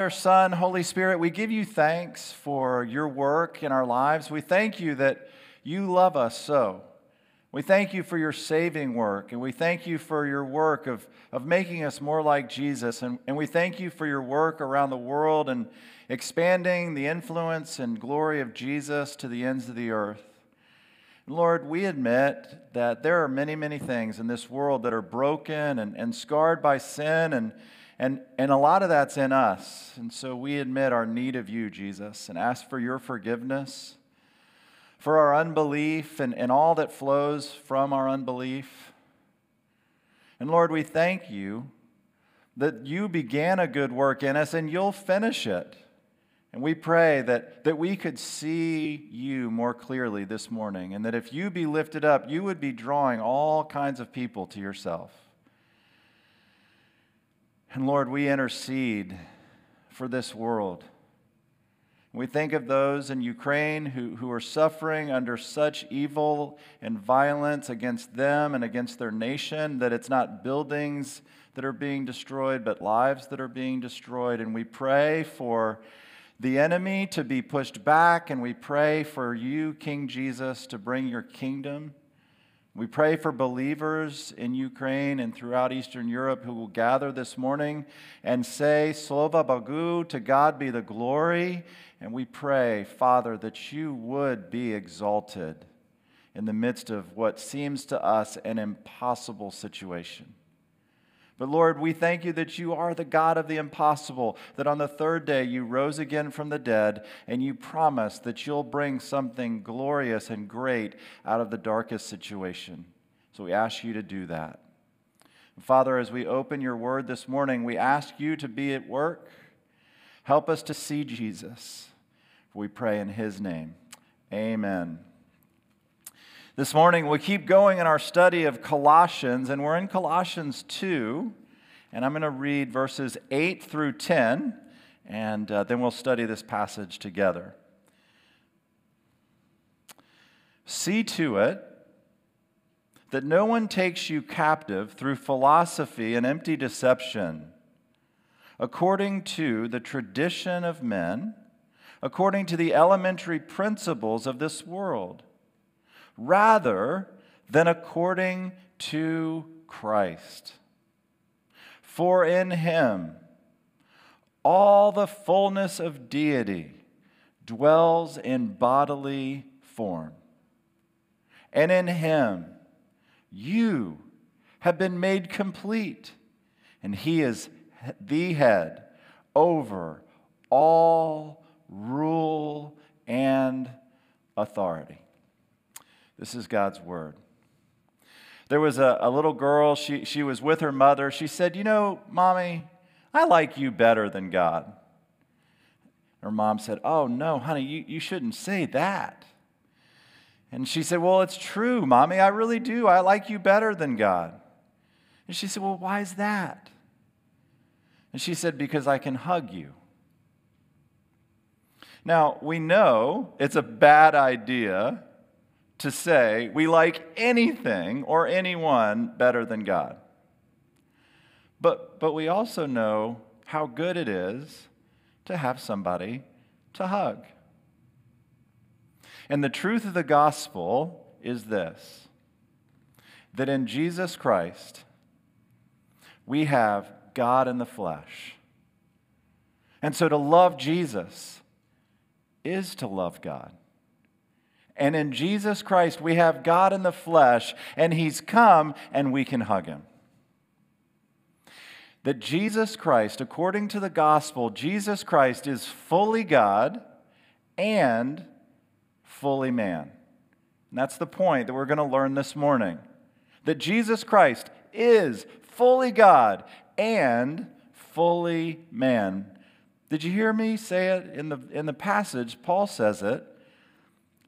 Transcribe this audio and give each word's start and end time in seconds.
Father, 0.00 0.08
Son, 0.08 0.52
Holy 0.52 0.82
Spirit, 0.82 1.20
we 1.20 1.28
give 1.28 1.50
you 1.50 1.62
thanks 1.62 2.32
for 2.32 2.84
your 2.84 3.06
work 3.06 3.62
in 3.62 3.70
our 3.70 3.84
lives. 3.84 4.30
We 4.30 4.40
thank 4.40 4.80
you 4.80 4.94
that 4.94 5.28
you 5.62 5.92
love 5.92 6.16
us 6.16 6.38
so. 6.38 6.80
We 7.52 7.60
thank 7.60 7.92
you 7.92 8.02
for 8.02 8.16
your 8.16 8.32
saving 8.32 8.94
work, 8.94 9.32
and 9.32 9.42
we 9.42 9.52
thank 9.52 9.86
you 9.86 9.98
for 9.98 10.26
your 10.26 10.42
work 10.42 10.86
of, 10.86 11.06
of 11.32 11.44
making 11.44 11.84
us 11.84 12.00
more 12.00 12.22
like 12.22 12.48
Jesus. 12.48 13.02
And, 13.02 13.18
and 13.26 13.36
we 13.36 13.44
thank 13.44 13.78
you 13.78 13.90
for 13.90 14.06
your 14.06 14.22
work 14.22 14.62
around 14.62 14.88
the 14.88 14.96
world 14.96 15.50
and 15.50 15.66
expanding 16.08 16.94
the 16.94 17.06
influence 17.06 17.78
and 17.78 18.00
glory 18.00 18.40
of 18.40 18.54
Jesus 18.54 19.14
to 19.16 19.28
the 19.28 19.44
ends 19.44 19.68
of 19.68 19.74
the 19.74 19.90
earth. 19.90 20.22
Lord, 21.26 21.68
we 21.68 21.84
admit 21.84 22.72
that 22.72 23.02
there 23.02 23.22
are 23.22 23.28
many, 23.28 23.54
many 23.54 23.78
things 23.78 24.18
in 24.18 24.28
this 24.28 24.48
world 24.48 24.82
that 24.84 24.94
are 24.94 25.02
broken 25.02 25.78
and, 25.78 25.94
and 25.94 26.14
scarred 26.14 26.62
by 26.62 26.78
sin 26.78 27.34
and 27.34 27.52
and, 28.00 28.22
and 28.38 28.50
a 28.50 28.56
lot 28.56 28.82
of 28.82 28.88
that's 28.88 29.18
in 29.18 29.30
us. 29.30 29.92
And 29.98 30.10
so 30.10 30.34
we 30.34 30.58
admit 30.58 30.90
our 30.90 31.04
need 31.04 31.36
of 31.36 31.50
you, 31.50 31.68
Jesus, 31.68 32.30
and 32.30 32.38
ask 32.38 32.66
for 32.70 32.78
your 32.78 32.98
forgiveness, 32.98 33.96
for 34.98 35.18
our 35.18 35.36
unbelief 35.36 36.18
and, 36.18 36.34
and 36.34 36.50
all 36.50 36.74
that 36.76 36.90
flows 36.90 37.50
from 37.50 37.92
our 37.92 38.08
unbelief. 38.08 38.94
And 40.40 40.50
Lord, 40.50 40.72
we 40.72 40.82
thank 40.82 41.30
you 41.30 41.70
that 42.56 42.86
you 42.86 43.06
began 43.06 43.58
a 43.58 43.68
good 43.68 43.92
work 43.92 44.22
in 44.22 44.34
us 44.34 44.54
and 44.54 44.70
you'll 44.70 44.92
finish 44.92 45.46
it. 45.46 45.76
And 46.54 46.62
we 46.62 46.72
pray 46.74 47.20
that, 47.20 47.64
that 47.64 47.76
we 47.76 47.96
could 47.96 48.18
see 48.18 49.08
you 49.12 49.50
more 49.50 49.74
clearly 49.74 50.24
this 50.24 50.50
morning, 50.50 50.94
and 50.94 51.04
that 51.04 51.14
if 51.14 51.34
you 51.34 51.50
be 51.50 51.66
lifted 51.66 52.04
up, 52.04 52.30
you 52.30 52.42
would 52.44 52.60
be 52.60 52.72
drawing 52.72 53.20
all 53.20 53.62
kinds 53.62 54.00
of 54.00 54.10
people 54.10 54.46
to 54.48 54.58
yourself. 54.58 55.12
And 57.72 57.86
Lord, 57.86 58.08
we 58.08 58.28
intercede 58.28 59.16
for 59.90 60.08
this 60.08 60.34
world. 60.34 60.82
We 62.12 62.26
think 62.26 62.52
of 62.52 62.66
those 62.66 63.10
in 63.10 63.22
Ukraine 63.22 63.86
who, 63.86 64.16
who 64.16 64.32
are 64.32 64.40
suffering 64.40 65.12
under 65.12 65.36
such 65.36 65.86
evil 65.88 66.58
and 66.82 66.98
violence 66.98 67.70
against 67.70 68.16
them 68.16 68.56
and 68.56 68.64
against 68.64 68.98
their 68.98 69.12
nation 69.12 69.78
that 69.78 69.92
it's 69.92 70.08
not 70.08 70.42
buildings 70.42 71.22
that 71.54 71.64
are 71.64 71.72
being 71.72 72.04
destroyed, 72.04 72.64
but 72.64 72.82
lives 72.82 73.28
that 73.28 73.40
are 73.40 73.46
being 73.46 73.78
destroyed. 73.78 74.40
And 74.40 74.52
we 74.52 74.64
pray 74.64 75.22
for 75.22 75.80
the 76.40 76.58
enemy 76.58 77.06
to 77.08 77.22
be 77.22 77.40
pushed 77.40 77.84
back, 77.84 78.30
and 78.30 78.42
we 78.42 78.54
pray 78.54 79.04
for 79.04 79.32
you, 79.32 79.74
King 79.74 80.08
Jesus, 80.08 80.66
to 80.68 80.78
bring 80.78 81.06
your 81.06 81.22
kingdom. 81.22 81.94
We 82.80 82.86
pray 82.86 83.16
for 83.16 83.30
believers 83.30 84.32
in 84.38 84.54
Ukraine 84.54 85.20
and 85.20 85.34
throughout 85.34 85.70
Eastern 85.70 86.08
Europe 86.08 86.44
who 86.44 86.54
will 86.54 86.66
gather 86.66 87.12
this 87.12 87.36
morning 87.36 87.84
and 88.24 88.46
say, 88.46 88.94
Slava 88.94 89.44
Bogu, 89.44 90.08
to 90.08 90.18
God 90.18 90.58
be 90.58 90.70
the 90.70 90.80
glory. 90.80 91.64
And 92.00 92.10
we 92.10 92.24
pray, 92.24 92.84
Father, 92.84 93.36
that 93.36 93.70
you 93.70 93.92
would 93.92 94.48
be 94.48 94.72
exalted 94.72 95.66
in 96.34 96.46
the 96.46 96.54
midst 96.54 96.88
of 96.88 97.14
what 97.14 97.38
seems 97.38 97.84
to 97.84 98.02
us 98.02 98.38
an 98.46 98.58
impossible 98.58 99.50
situation. 99.50 100.32
But 101.40 101.48
Lord, 101.48 101.80
we 101.80 101.94
thank 101.94 102.26
you 102.26 102.34
that 102.34 102.58
you 102.58 102.74
are 102.74 102.92
the 102.92 103.02
God 103.02 103.38
of 103.38 103.48
the 103.48 103.56
impossible, 103.56 104.36
that 104.56 104.66
on 104.66 104.76
the 104.76 104.86
third 104.86 105.24
day 105.24 105.42
you 105.42 105.64
rose 105.64 105.98
again 105.98 106.30
from 106.30 106.50
the 106.50 106.58
dead, 106.58 107.06
and 107.26 107.42
you 107.42 107.54
promise 107.54 108.18
that 108.18 108.46
you'll 108.46 108.62
bring 108.62 109.00
something 109.00 109.62
glorious 109.62 110.28
and 110.28 110.46
great 110.46 110.96
out 111.24 111.40
of 111.40 111.48
the 111.48 111.56
darkest 111.56 112.04
situation. 112.10 112.84
So 113.32 113.44
we 113.44 113.54
ask 113.54 113.82
you 113.82 113.94
to 113.94 114.02
do 114.02 114.26
that. 114.26 114.60
Father, 115.58 115.96
as 115.96 116.12
we 116.12 116.26
open 116.26 116.60
your 116.60 116.76
word 116.76 117.06
this 117.06 117.26
morning, 117.26 117.64
we 117.64 117.78
ask 117.78 118.20
you 118.20 118.36
to 118.36 118.46
be 118.46 118.74
at 118.74 118.86
work. 118.86 119.26
Help 120.24 120.50
us 120.50 120.62
to 120.64 120.74
see 120.74 121.04
Jesus. 121.04 121.88
We 122.52 122.68
pray 122.68 123.00
in 123.00 123.08
his 123.08 123.40
name. 123.40 123.76
Amen. 124.30 124.98
This 126.60 126.74
morning, 126.74 127.08
we 127.08 127.18
keep 127.18 127.46
going 127.46 127.78
in 127.78 127.86
our 127.86 127.98
study 127.98 128.44
of 128.44 128.60
Colossians, 128.60 129.48
and 129.48 129.64
we're 129.64 129.78
in 129.78 129.88
Colossians 129.88 130.62
2, 130.64 131.32
and 131.90 132.04
I'm 132.04 132.12
going 132.12 132.20
to 132.20 132.28
read 132.28 132.70
verses 132.70 133.16
8 133.30 133.62
through 133.62 133.92
10, 133.92 134.60
and 135.06 135.50
uh, 135.50 135.64
then 135.64 135.80
we'll 135.80 135.90
study 135.90 136.26
this 136.26 136.42
passage 136.42 136.98
together. 136.98 137.54
See 140.66 141.02
to 141.02 141.38
it 141.38 141.64
that 143.10 143.24
no 143.24 143.46
one 143.46 143.66
takes 143.66 144.10
you 144.10 144.20
captive 144.20 144.92
through 144.92 145.16
philosophy 145.16 146.14
and 146.14 146.26
empty 146.26 146.58
deception, 146.58 147.52
according 148.58 149.22
to 149.22 149.66
the 149.66 149.80
tradition 149.80 150.64
of 150.64 150.82
men, 150.82 151.36
according 152.02 152.44
to 152.44 152.56
the 152.58 152.74
elementary 152.74 153.38
principles 153.38 154.26
of 154.26 154.38
this 154.38 154.66
world 154.66 155.22
rather 156.20 157.08
than 157.48 157.66
according 157.66 158.52
to 158.78 159.44
Christ. 159.66 160.52
For 161.80 162.24
in 162.24 162.50
him 162.50 163.16
all 164.44 164.92
the 164.92 165.06
fullness 165.06 165.80
of 165.80 166.10
deity 166.10 166.74
dwells 167.44 168.18
in 168.18 168.48
bodily 168.54 169.46
form. 169.62 170.12
And 171.52 171.72
in 171.72 171.86
him 171.86 172.46
you 173.32 173.98
have 174.60 174.76
been 174.76 175.00
made 175.00 175.30
complete, 175.30 176.12
and 176.82 176.94
he 176.94 177.22
is 177.22 177.48
the 177.98 178.34
head 178.34 178.84
over 179.34 180.02
all 180.50 181.42
rule 181.68 182.76
and 183.06 183.70
authority. 184.36 185.00
This 186.20 186.34
is 186.34 186.46
God's 186.46 186.78
word. 186.78 187.16
There 188.50 188.60
was 188.60 188.78
a, 188.78 188.98
a 189.00 189.08
little 189.08 189.32
girl, 189.32 189.74
she, 189.74 190.04
she 190.04 190.22
was 190.22 190.42
with 190.42 190.60
her 190.60 190.70
mother. 190.70 191.10
She 191.10 191.26
said, 191.26 191.56
You 191.56 191.64
know, 191.64 192.00
mommy, 192.10 192.64
I 193.14 193.24
like 193.24 193.56
you 193.56 193.70
better 193.70 194.10
than 194.10 194.28
God. 194.28 194.70
Her 196.22 196.30
mom 196.30 196.58
said, 196.58 196.78
Oh, 196.84 197.06
no, 197.06 197.38
honey, 197.38 197.62
you, 197.62 197.84
you 197.88 198.00
shouldn't 198.00 198.34
say 198.34 198.66
that. 198.66 199.24
And 200.52 200.68
she 200.68 200.82
said, 200.82 200.98
Well, 200.98 201.22
it's 201.22 201.38
true, 201.38 201.86
mommy, 201.86 202.18
I 202.18 202.28
really 202.28 202.60
do. 202.60 202.86
I 202.86 203.00
like 203.00 203.30
you 203.30 203.38
better 203.38 203.74
than 203.74 203.96
God. 203.96 204.38
And 205.26 205.34
she 205.34 205.46
said, 205.46 205.62
Well, 205.62 205.78
why 205.78 206.00
is 206.00 206.14
that? 206.14 206.68
And 208.12 208.20
she 208.20 208.34
said, 208.34 208.58
Because 208.58 208.86
I 208.86 208.98
can 208.98 209.14
hug 209.14 209.54
you. 209.54 209.72
Now, 212.04 212.36
we 212.42 212.58
know 212.58 213.32
it's 213.38 213.56
a 213.56 213.62
bad 213.62 214.14
idea 214.14 215.04
to 215.80 215.90
say 215.90 216.50
we 216.52 216.66
like 216.66 217.02
anything 217.16 218.04
or 218.04 218.26
anyone 218.26 219.12
better 219.16 219.44
than 219.44 219.64
God. 219.64 219.96
But, 221.60 221.98
but 221.98 222.12
we 222.12 222.28
also 222.28 222.66
know 222.66 223.20
how 223.46 223.66
good 223.66 223.96
it 223.96 224.08
is 224.08 224.68
to 225.24 225.36
have 225.36 225.58
somebody 225.58 226.22
to 226.74 226.86
hug. 226.86 227.24
And 229.28 229.42
the 229.42 229.48
truth 229.48 229.84
of 229.84 229.94
the 229.94 230.02
gospel 230.02 231.06
is 231.22 231.44
this 231.44 232.08
that 233.34 233.48
in 233.48 233.66
Jesus 233.66 234.16
Christ, 234.16 234.82
we 236.26 236.46
have 236.46 236.92
God 237.14 237.46
in 237.48 237.58
the 237.58 237.66
flesh. 237.66 238.34
And 239.80 239.94
so 239.94 240.08
to 240.08 240.16
love 240.16 240.58
Jesus 240.58 241.40
is 242.44 242.74
to 242.76 242.86
love 242.86 243.22
God. 243.22 243.52
And 244.80 244.96
in 244.96 245.12
Jesus 245.12 245.60
Christ, 245.60 246.00
we 246.00 246.14
have 246.14 246.42
God 246.42 246.72
in 246.72 246.82
the 246.82 246.90
flesh, 246.90 247.54
and 247.76 247.92
He's 247.92 248.22
come, 248.22 248.74
and 248.90 249.12
we 249.12 249.26
can 249.26 249.42
hug 249.42 249.66
Him. 249.66 249.82
That 252.04 252.18
Jesus 252.18 252.76
Christ, 252.76 253.20
according 253.20 253.68
to 253.68 253.80
the 253.80 253.90
gospel, 253.90 254.48
Jesus 254.48 255.04
Christ 255.04 255.46
is 255.46 255.66
fully 255.66 256.24
God 256.24 256.80
and 257.58 258.24
fully 259.04 259.50
man. 259.50 259.90
And 260.70 260.78
that's 260.78 260.96
the 260.96 261.06
point 261.06 261.46
that 261.46 261.52
we're 261.52 261.66
going 261.66 261.76
to 261.76 261.84
learn 261.84 262.14
this 262.14 262.34
morning. 262.34 262.78
That 263.44 263.58
Jesus 263.58 264.02
Christ 264.02 264.48
is 264.72 265.26
fully 265.42 265.90
God 265.90 266.44
and 266.78 267.48
fully 267.74 268.60
man. 268.72 269.26
Did 269.90 270.04
you 270.04 270.10
hear 270.10 270.32
me 270.32 270.56
say 270.56 270.88
it 270.88 271.14
in 271.14 271.28
the, 271.28 271.38
in 271.52 271.66
the 271.66 271.74
passage? 271.74 272.38
Paul 272.42 272.66
says 272.66 273.02
it 273.02 273.26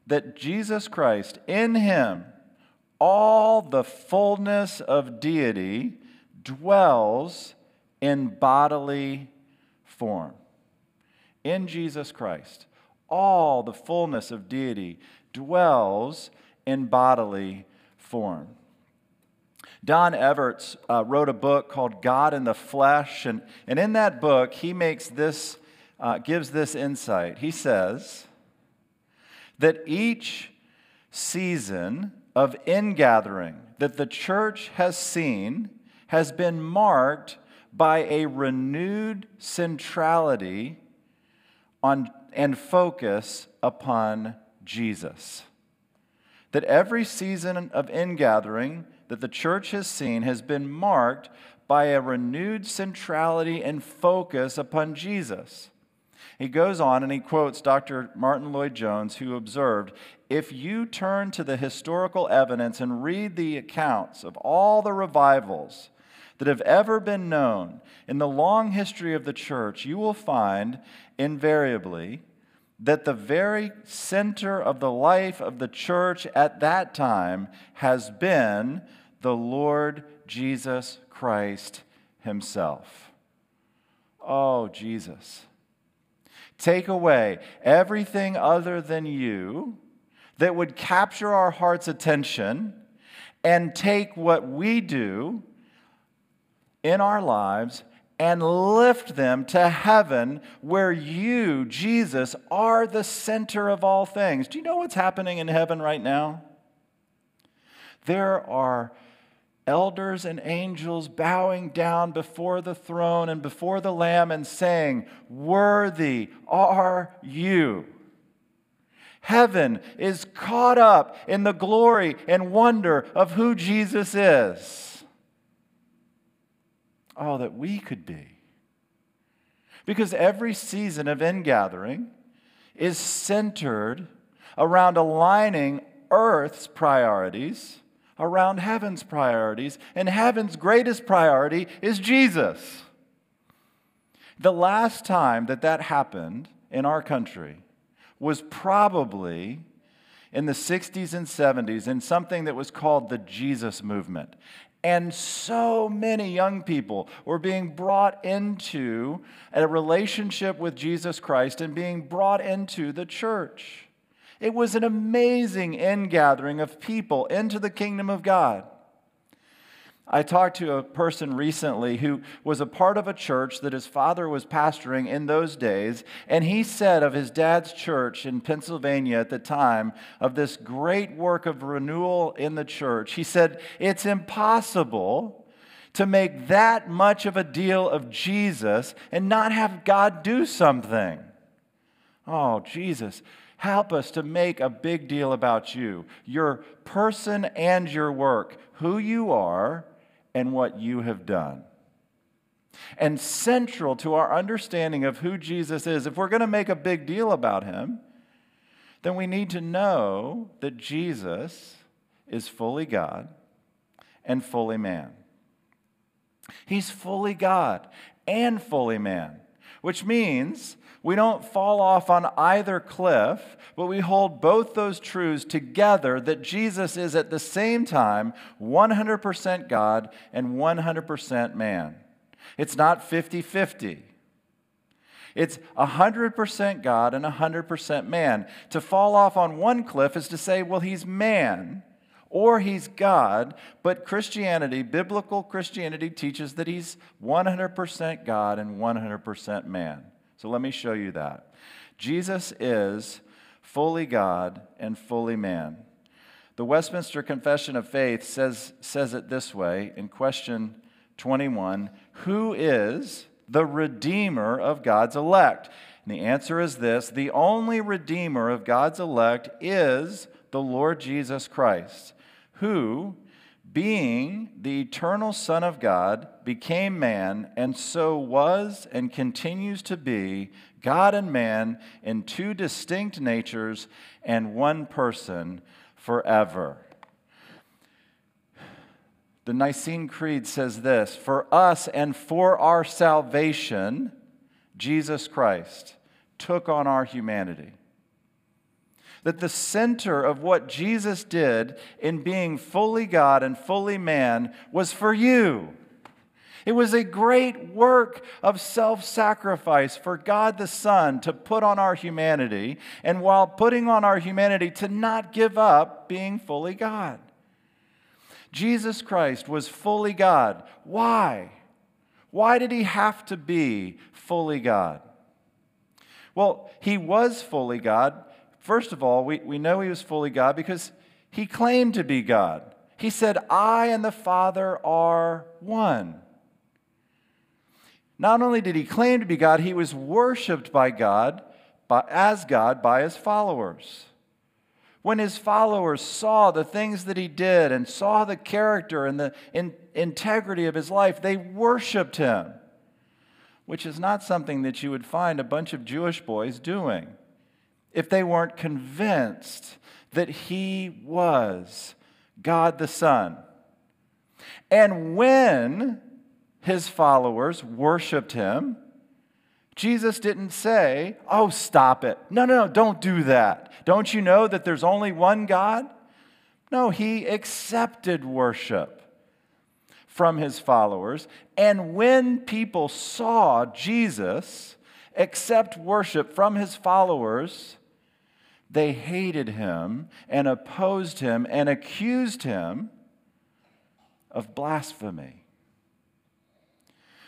that 0.07 0.37
Jesus 0.37 0.89
Christ, 0.89 1.39
in 1.47 1.75
him, 1.75 2.25
all 2.99 3.63
the 3.63 3.85
fullness 3.85 4.81
of 4.81 5.21
deity 5.21 5.95
dwells 6.43 7.55
in 8.01 8.29
bodily 8.29 9.29
form. 9.85 10.35
In 11.45 11.67
Jesus 11.67 12.13
Christ, 12.13 12.67
all 13.09 13.63
the 13.63 13.73
fullness 13.73 14.31
of 14.31 14.49
deity 14.49 14.99
dwells 15.33 16.31
in 16.67 16.87
bodily 16.87 17.67
form. 17.97 18.49
Don 19.85 20.15
Everts 20.15 20.77
uh, 20.89 21.05
wrote 21.05 21.29
a 21.29 21.33
book 21.33 21.69
called 21.69 22.03
God 22.03 22.35
in 22.35 22.45
the 22.45 22.55
Flesh, 22.55 23.27
and, 23.27 23.43
and 23.67 23.79
in 23.79 23.95
that 23.95 24.21
book, 24.21 24.55
he 24.55 24.73
makes 24.73 25.09
this 25.09 25.57
uh, 25.99 26.19
gives 26.19 26.51
this 26.51 26.75
insight. 26.75 27.39
He 27.39 27.51
says 27.53 28.27
that 29.63 29.81
each 29.87 30.51
season 31.13 32.11
of 32.35 32.57
ingathering 32.67 33.55
that 33.79 33.97
the 33.97 34.07
church 34.07 34.73
has 34.75 34.99
seen 34.99 35.71
has 36.09 36.33
been 36.33 36.61
marked 36.61 37.39
by 37.73 37.99
a 37.99 38.27
renewed 38.27 39.25
centrality 39.39 40.79
on, 41.81 42.11
and 42.33 42.59
focus 42.59 43.47
upon 43.63 44.35
Jesus. 44.65 45.45
That 46.51 46.65
every 46.65 47.05
season 47.05 47.71
of 47.73 47.89
ingathering 47.89 48.85
that 49.07 49.21
the 49.21 49.29
church 49.29 49.71
has 49.71 49.87
seen 49.87 50.23
has 50.23 50.43
been 50.43 50.69
marked 50.69 51.29
by 51.69 51.85
a 51.85 52.01
renewed 52.01 52.67
centrality 52.67 53.63
and 53.63 53.83
focus 53.83 54.59
upon 54.59 54.97
Jesus. 54.97 55.71
He 56.43 56.49
goes 56.49 56.81
on 56.81 57.05
and 57.05 57.13
he 57.13 57.21
quotes 57.21 57.61
Dr. 57.61 58.11
Martyn 58.17 58.53
Lloyd-Jones, 58.53 59.19
who 59.19 59.37
observed 59.37 59.93
If 60.29 60.53
you 60.53 60.87
turn 60.87 61.31
to 61.31 61.45
the 61.45 61.57
historical 61.57 62.27
evidence 62.31 62.81
and 62.81 63.05
read 63.05 63.37
the 63.37 63.57
accounts 63.57 64.25
of 64.25 64.37
all 64.39 64.83
the 64.83 64.93
revivals 64.93 65.91
that 66.39 66.49
have 66.49 66.61
ever 66.63 66.99
been 66.99 67.29
known 67.29 67.81
in 68.09 68.19
the 68.19 68.27
long 68.27 68.73
history 68.73 69.15
of 69.15 69.25
the 69.25 69.33
church, 69.33 69.85
you 69.87 69.97
will 69.99 70.15
find 70.15 70.81
invariably 71.17 72.23
that 72.81 73.05
the 73.05 73.15
very 73.15 73.71
center 73.85 74.61
of 74.61 74.81
the 74.81 74.91
life 74.91 75.41
of 75.41 75.61
the 75.61 75.69
church 75.69 76.27
at 76.35 76.59
that 76.59 76.93
time 76.93 77.47
has 77.75 78.11
been 78.11 78.83
the 79.21 79.37
Lord 79.37 80.03
Jesus 80.27 80.99
Christ 81.09 81.85
Himself. 82.19 83.13
Oh, 84.21 84.67
Jesus. 84.67 85.43
Take 86.63 86.87
away 86.87 87.41
everything 87.65 88.37
other 88.37 88.81
than 88.81 89.05
you 89.05 89.79
that 90.39 90.55
would 90.55 90.77
capture 90.77 91.35
our 91.35 91.51
heart's 91.51 91.89
attention 91.89 92.73
and 93.43 93.75
take 93.75 94.17
what 94.17 94.49
we 94.49 94.81
do 94.81 95.43
in 96.85 97.01
our 97.01 97.21
lives 97.21 97.83
and 98.17 98.41
lift 98.41 99.17
them 99.17 99.45
to 99.47 99.71
heaven 99.71 100.41
where 100.61 100.93
you, 100.93 101.65
Jesus, 101.65 102.37
are 102.49 102.87
the 102.87 103.03
center 103.03 103.69
of 103.69 103.83
all 103.83 104.07
things. 104.07 104.47
Do 104.47 104.59
you 104.59 104.63
know 104.63 104.77
what's 104.77 104.95
happening 104.95 105.39
in 105.39 105.49
heaven 105.49 105.83
right 105.83 106.01
now? 106.01 106.45
There 108.05 108.49
are 108.49 108.93
elders 109.67 110.25
and 110.25 110.41
angels 110.45 111.09
bowing 111.09 111.69
down 111.69 112.13
before 112.13 112.61
the 112.61 112.75
throne 112.75 113.29
and 113.29 113.43
before 113.43 113.81
the 113.81 113.93
Lamb 113.93 114.31
and 114.31 114.47
saying, 114.47 115.07
Worthy 115.29 116.31
are 116.49 117.15
you. 117.23 117.87
Heaven 119.21 119.81
is 119.99 120.27
caught 120.35 120.79
up 120.79 121.17
in 121.29 121.45
the 121.45 121.53
glory 121.53 122.17
and 122.27 122.51
wonder 122.51 123.07
of 123.15 123.33
who 123.33 123.55
Jesus 123.55 124.15
is. 124.15 125.05
Oh, 127.17 127.39
that 127.39 127.55
we 127.55 127.79
could 127.79 128.05
be. 128.05 128.27
Because 129.87 130.13
every 130.13 130.55
season 130.55 131.07
of 131.07 131.23
ingathering 131.23 132.09
is 132.75 132.99
centered 132.99 134.09
around 134.59 134.97
aligning 134.97 135.83
earth's 136.11 136.67
priorities 136.67 137.79
around 138.19 138.59
heaven's 138.59 139.03
priorities, 139.03 139.79
and 139.95 140.09
heaven's 140.09 140.57
greatest 140.57 141.07
priority 141.07 141.67
is 141.81 141.99
Jesus. 141.99 142.83
The 144.39 144.53
last 144.53 145.05
time 145.05 145.47
that 145.47 145.63
that 145.63 145.83
happened 145.83 146.49
in 146.71 146.85
our 146.85 147.03
country 147.03 147.59
was 148.19 148.43
probably 148.43 149.61
in 150.33 150.47
the 150.47 150.53
60s 150.53 151.13
and 151.13 151.27
70s 151.27 151.87
in 151.87 152.01
something 152.01 152.45
that 152.45 152.57
was 152.57 152.71
called 152.71 153.09
the 153.09 153.19
Jesus 153.19 153.83
movement. 153.83 154.35
And 154.85 155.15
so 155.15 155.89
many 155.89 156.33
young 156.33 156.63
people 156.63 157.09
were 157.25 157.39
being 157.39 157.75
brought 157.75 158.25
into 158.25 159.21
a 159.53 159.67
relationship 159.67 160.59
with 160.59 160.75
Jesus 160.75 161.21
Christ 161.21 161.61
and 161.61 161.75
being 161.75 162.03
brought 162.03 162.41
into 162.41 162.93
the 162.93 163.07
church. 163.07 163.89
It 164.43 164.55
was 164.55 164.75
an 164.75 164.83
amazing 164.83 165.75
ingathering 165.75 166.59
of 166.59 166.81
people 166.81 167.27
into 167.27 167.61
the 167.61 167.71
kingdom 167.71 168.11
of 168.11 168.25
God. 168.25 168.65
I 170.05 170.25
talked 170.25 170.57
to 170.57 170.73
a 170.73 170.83
person 170.83 171.37
recently 171.37 171.99
who 171.99 172.23
was 172.43 172.61
a 172.61 172.67
part 172.67 172.99
of 172.99 173.07
a 173.07 173.15
church 173.15 173.61
that 173.61 173.73
his 173.73 173.87
father 173.87 174.29
was 174.29 174.45
pastoring 174.45 175.07
in 175.07 175.27
those 175.27 175.55
days, 175.55 176.03
and 176.27 176.43
he 176.43 176.65
said 176.65 177.05
of 177.05 177.13
his 177.13 177.31
dad's 177.31 177.73
church 177.73 178.27
in 178.27 178.41
Pennsylvania 178.41 179.19
at 179.19 179.31
the 179.31 179.39
time 179.39 179.93
of 180.19 180.35
this 180.35 180.57
great 180.57 181.13
work 181.13 181.47
of 181.47 181.63
renewal 181.63 182.33
in 182.33 182.57
the 182.57 182.65
church, 182.65 183.13
he 183.13 183.23
said, 183.23 183.61
It's 183.79 184.05
impossible 184.05 185.47
to 185.93 186.05
make 186.05 186.49
that 186.49 186.91
much 186.91 187.27
of 187.27 187.37
a 187.37 187.45
deal 187.45 187.89
of 187.89 188.11
Jesus 188.11 188.97
and 189.13 189.29
not 189.29 189.53
have 189.53 189.85
God 189.85 190.25
do 190.25 190.45
something. 190.47 191.21
Oh, 192.27 192.59
Jesus. 192.59 193.23
Help 193.63 193.93
us 193.93 194.11
to 194.11 194.25
make 194.25 194.59
a 194.59 194.69
big 194.69 195.07
deal 195.07 195.33
about 195.33 195.73
you, 195.73 196.05
your 196.27 196.65
person 196.85 197.45
and 197.45 197.89
your 197.89 198.11
work, 198.11 198.57
who 198.73 198.99
you 198.99 199.31
are, 199.31 199.85
and 200.35 200.53
what 200.53 200.81
you 200.81 201.03
have 201.03 201.25
done. 201.25 201.63
And 202.99 203.21
central 203.21 203.95
to 203.95 204.15
our 204.15 204.37
understanding 204.37 205.05
of 205.05 205.19
who 205.19 205.39
Jesus 205.39 205.87
is, 205.87 206.09
if 206.09 206.17
we're 206.17 206.29
going 206.29 206.41
to 206.41 206.49
make 206.49 206.69
a 206.69 206.75
big 206.75 207.07
deal 207.07 207.31
about 207.31 207.63
him, 207.63 208.01
then 209.03 209.15
we 209.15 209.29
need 209.29 209.49
to 209.51 209.61
know 209.61 210.51
that 210.59 210.77
Jesus 210.77 211.77
is 212.27 212.49
fully 212.49 212.85
God 212.85 213.29
and 214.25 214.45
fully 214.45 214.77
man. 214.77 215.11
He's 216.67 216.91
fully 216.91 217.35
God 217.35 217.87
and 218.27 218.61
fully 218.61 218.99
man, 218.99 219.37
which 219.81 220.05
means 220.05 220.77
we 221.03 221.17
don't 221.17 221.45
fall 221.45 221.81
off 221.81 222.11
on 222.11 222.27
either 222.37 222.79
cliff, 222.79 223.57
but 223.75 223.87
we 223.87 224.01
hold 224.01 224.41
both 224.41 224.75
those 224.75 225.01
truths 225.01 225.45
together 225.45 226.21
that 226.21 226.43
Jesus 226.43 226.97
is 226.97 227.17
at 227.17 227.31
the 227.31 227.41
same 227.41 227.85
time 227.85 228.33
100% 228.61 229.69
God 229.69 230.11
and 230.33 230.55
100% 230.55 231.55
man. 231.55 231.97
It's 232.57 232.77
not 232.77 233.03
50 233.03 233.43
50. 233.43 234.05
It's 235.35 235.59
100% 235.79 236.83
God 236.83 237.15
and 237.15 237.25
100% 237.25 238.07
man. 238.07 238.47
To 238.71 238.81
fall 238.81 239.15
off 239.15 239.37
on 239.37 239.57
one 239.57 239.83
cliff 239.83 240.17
is 240.17 240.29
to 240.29 240.37
say, 240.37 240.63
well, 240.63 240.81
he's 240.81 241.07
man 241.07 241.83
or 242.33 242.61
he's 242.61 242.89
God, 242.89 243.55
but 243.83 244.07
Christianity, 244.07 244.83
biblical 244.83 245.43
Christianity, 245.43 246.09
teaches 246.09 246.55
that 246.55 246.67
he's 246.67 246.97
100% 247.23 248.25
God 248.25 248.59
and 248.59 248.81
100% 248.81 249.67
man. 249.67 250.05
So 250.39 250.49
let 250.49 250.63
me 250.63 250.71
show 250.71 250.95
you 250.95 251.13
that. 251.13 251.53
Jesus 251.99 252.53
is 252.59 253.21
fully 253.61 254.07
God 254.07 254.63
and 254.81 254.99
fully 254.99 255.37
man. 255.37 255.77
The 256.57 256.65
Westminster 256.65 257.23
Confession 257.23 257.77
of 257.77 257.89
Faith 257.89 258.25
says, 258.25 258.73
says 258.81 259.15
it 259.15 259.29
this 259.29 259.55
way 259.55 259.93
in 259.97 260.09
question 260.09 260.75
21 261.19 261.91
Who 262.25 262.55
is 262.55 263.27
the 263.49 263.67
Redeemer 263.67 264.59
of 264.59 264.83
God's 264.83 265.17
elect? 265.17 265.69
And 266.05 266.15
the 266.15 266.21
answer 266.21 266.61
is 266.61 266.77
this 266.77 267.11
the 267.11 267.31
only 267.31 267.81
Redeemer 267.81 268.49
of 268.49 268.65
God's 268.65 269.01
elect 269.01 269.51
is 269.61 270.29
the 270.51 270.61
Lord 270.61 271.01
Jesus 271.01 271.49
Christ, 271.49 272.13
who, 272.63 273.17
being 273.73 274.49
the 274.61 274.83
eternal 274.83 275.33
Son 275.33 275.65
of 275.65 275.81
God, 275.81 276.29
became 276.45 276.97
man, 276.97 277.51
and 277.57 277.77
so 277.77 278.17
was 278.17 278.87
and 278.93 279.13
continues 279.13 279.83
to 279.83 279.97
be 279.97 280.53
God 280.81 281.13
and 281.13 281.33
man 281.33 281.81
in 282.05 282.23
two 282.23 282.55
distinct 282.55 283.21
natures 283.21 283.89
and 284.23 284.55
one 284.55 284.87
person 284.87 285.61
forever. 285.97 286.87
The 289.45 289.55
Nicene 289.55 290.07
Creed 290.07 290.47
says 290.47 290.83
this 290.83 291.17
For 291.17 291.53
us 291.53 291.89
and 291.89 292.15
for 292.15 292.57
our 292.61 292.85
salvation, 292.85 294.13
Jesus 294.77 295.27
Christ 295.27 295.97
took 296.39 296.69
on 296.69 296.87
our 296.87 297.05
humanity 297.05 297.73
that 299.25 299.39
the 299.39 299.49
center 299.49 300.23
of 300.23 300.43
what 300.43 300.69
Jesus 300.69 301.25
did 301.25 301.77
in 301.99 302.23
being 302.23 302.59
fully 302.59 303.07
God 303.07 303.43
and 303.43 303.57
fully 303.57 303.99
man 303.99 304.53
was 304.73 304.93
for 304.93 305.15
you. 305.15 305.75
It 306.65 306.73
was 306.73 306.95
a 306.95 307.05
great 307.05 307.71
work 307.71 308.25
of 308.43 308.61
self 308.61 309.05
sacrifice 309.05 309.97
for 309.97 310.17
God 310.17 310.59
the 310.59 310.67
Son 310.67 311.21
to 311.23 311.33
put 311.33 311.63
on 311.63 311.79
our 311.79 311.95
humanity, 311.95 312.79
and 313.03 313.21
while 313.21 313.47
putting 313.47 313.89
on 313.89 314.05
our 314.05 314.19
humanity, 314.19 314.71
to 314.73 314.89
not 314.89 315.33
give 315.33 315.59
up 315.59 316.09
being 316.09 316.39
fully 316.39 316.75
God. 316.75 317.19
Jesus 318.53 319.03
Christ 319.03 319.49
was 319.49 319.67
fully 319.67 320.13
God. 320.13 320.63
Why? 320.85 321.51
Why 322.31 322.59
did 322.59 322.71
he 322.71 322.85
have 322.85 323.25
to 323.27 323.37
be 323.37 323.99
fully 324.13 324.61
God? 324.61 325.01
Well, 326.35 326.71
he 326.81 326.97
was 326.97 327.43
fully 327.43 327.79
God. 327.79 328.25
First 328.63 328.93
of 328.93 329.03
all, 329.03 329.25
we, 329.25 329.41
we 329.41 329.59
know 329.59 329.81
he 329.81 329.89
was 329.89 330.03
fully 330.03 330.31
God 330.31 330.55
because 330.55 330.93
he 331.33 331.47
claimed 331.47 331.95
to 331.95 332.05
be 332.05 332.23
God. 332.23 332.63
He 332.97 333.11
said, 333.11 333.37
I 333.51 333.87
and 333.87 334.05
the 334.05 334.13
Father 334.13 334.79
are 334.87 335.47
one. 335.59 336.21
Not 338.21 338.41
only 338.41 338.61
did 338.61 338.77
he 338.77 338.85
claim 338.85 339.19
to 339.19 339.27
be 339.27 339.37
God, 339.37 339.59
he 339.59 339.75
was 339.75 339.93
worshiped 339.93 340.71
by 340.71 340.93
God, 340.93 341.43
by, 341.89 342.05
as 342.09 342.45
God, 342.45 342.81
by 342.81 343.03
his 343.03 343.17
followers. 343.17 344.05
When 345.03 345.19
his 345.19 345.37
followers 345.37 346.01
saw 346.01 346.53
the 346.53 346.63
things 346.63 347.07
that 347.07 347.17
he 347.17 347.27
did 347.27 347.73
and 347.73 347.89
saw 347.89 348.25
the 348.25 348.37
character 348.37 349.07
and 349.07 349.19
the 349.19 349.35
in, 349.53 349.75
integrity 349.93 350.67
of 350.67 350.77
his 350.77 350.89
life, 350.89 351.21
they 351.21 351.37
worshiped 351.37 352.15
him, 352.15 352.53
which 353.67 353.85
is 353.85 353.99
not 353.99 354.23
something 354.23 354.63
that 354.63 354.85
you 354.85 354.93
would 354.93 355.05
find 355.05 355.41
a 355.41 355.45
bunch 355.45 355.73
of 355.73 355.85
Jewish 355.85 356.21
boys 356.21 356.61
doing 356.61 357.09
if 357.93 358.09
they 358.09 358.23
weren't 358.23 358.57
convinced 358.57 359.77
that 360.13 360.29
he 360.29 360.91
was 361.05 361.95
God 362.41 362.79
the 362.79 362.89
Son. 362.89 363.39
And 364.71 365.17
when 365.17 366.01
his 366.61 366.89
followers 366.89 367.63
worshiped 367.63 368.33
him, 368.33 368.77
Jesus 369.75 370.19
didn't 370.19 370.51
say, 370.51 371.17
Oh, 371.31 371.49
stop 371.49 372.05
it. 372.05 372.19
No, 372.31 372.45
no, 372.45 372.67
no, 372.67 372.73
don't 372.73 373.01
do 373.01 373.23
that. 373.25 373.73
Don't 373.85 374.13
you 374.13 374.21
know 374.21 374.47
that 374.47 374.65
there's 374.65 374.85
only 374.85 375.13
one 375.13 375.47
God? 375.47 375.87
No, 376.71 376.91
he 376.91 377.27
accepted 377.27 378.25
worship 378.25 379.03
from 380.07 380.39
his 380.39 380.59
followers. 380.59 381.27
And 381.57 381.95
when 381.95 382.41
people 382.41 382.89
saw 382.89 383.67
Jesus 383.67 384.77
accept 385.17 385.77
worship 385.77 386.35
from 386.35 386.55
his 386.55 386.75
followers, 386.77 387.77
they 388.73 388.93
hated 388.93 389.51
him 389.51 390.09
and 390.29 390.49
opposed 390.49 391.19
him 391.21 391.47
and 391.51 391.69
accused 391.69 392.43
him 392.43 392.91
of 394.31 394.55
blasphemy. 394.55 395.45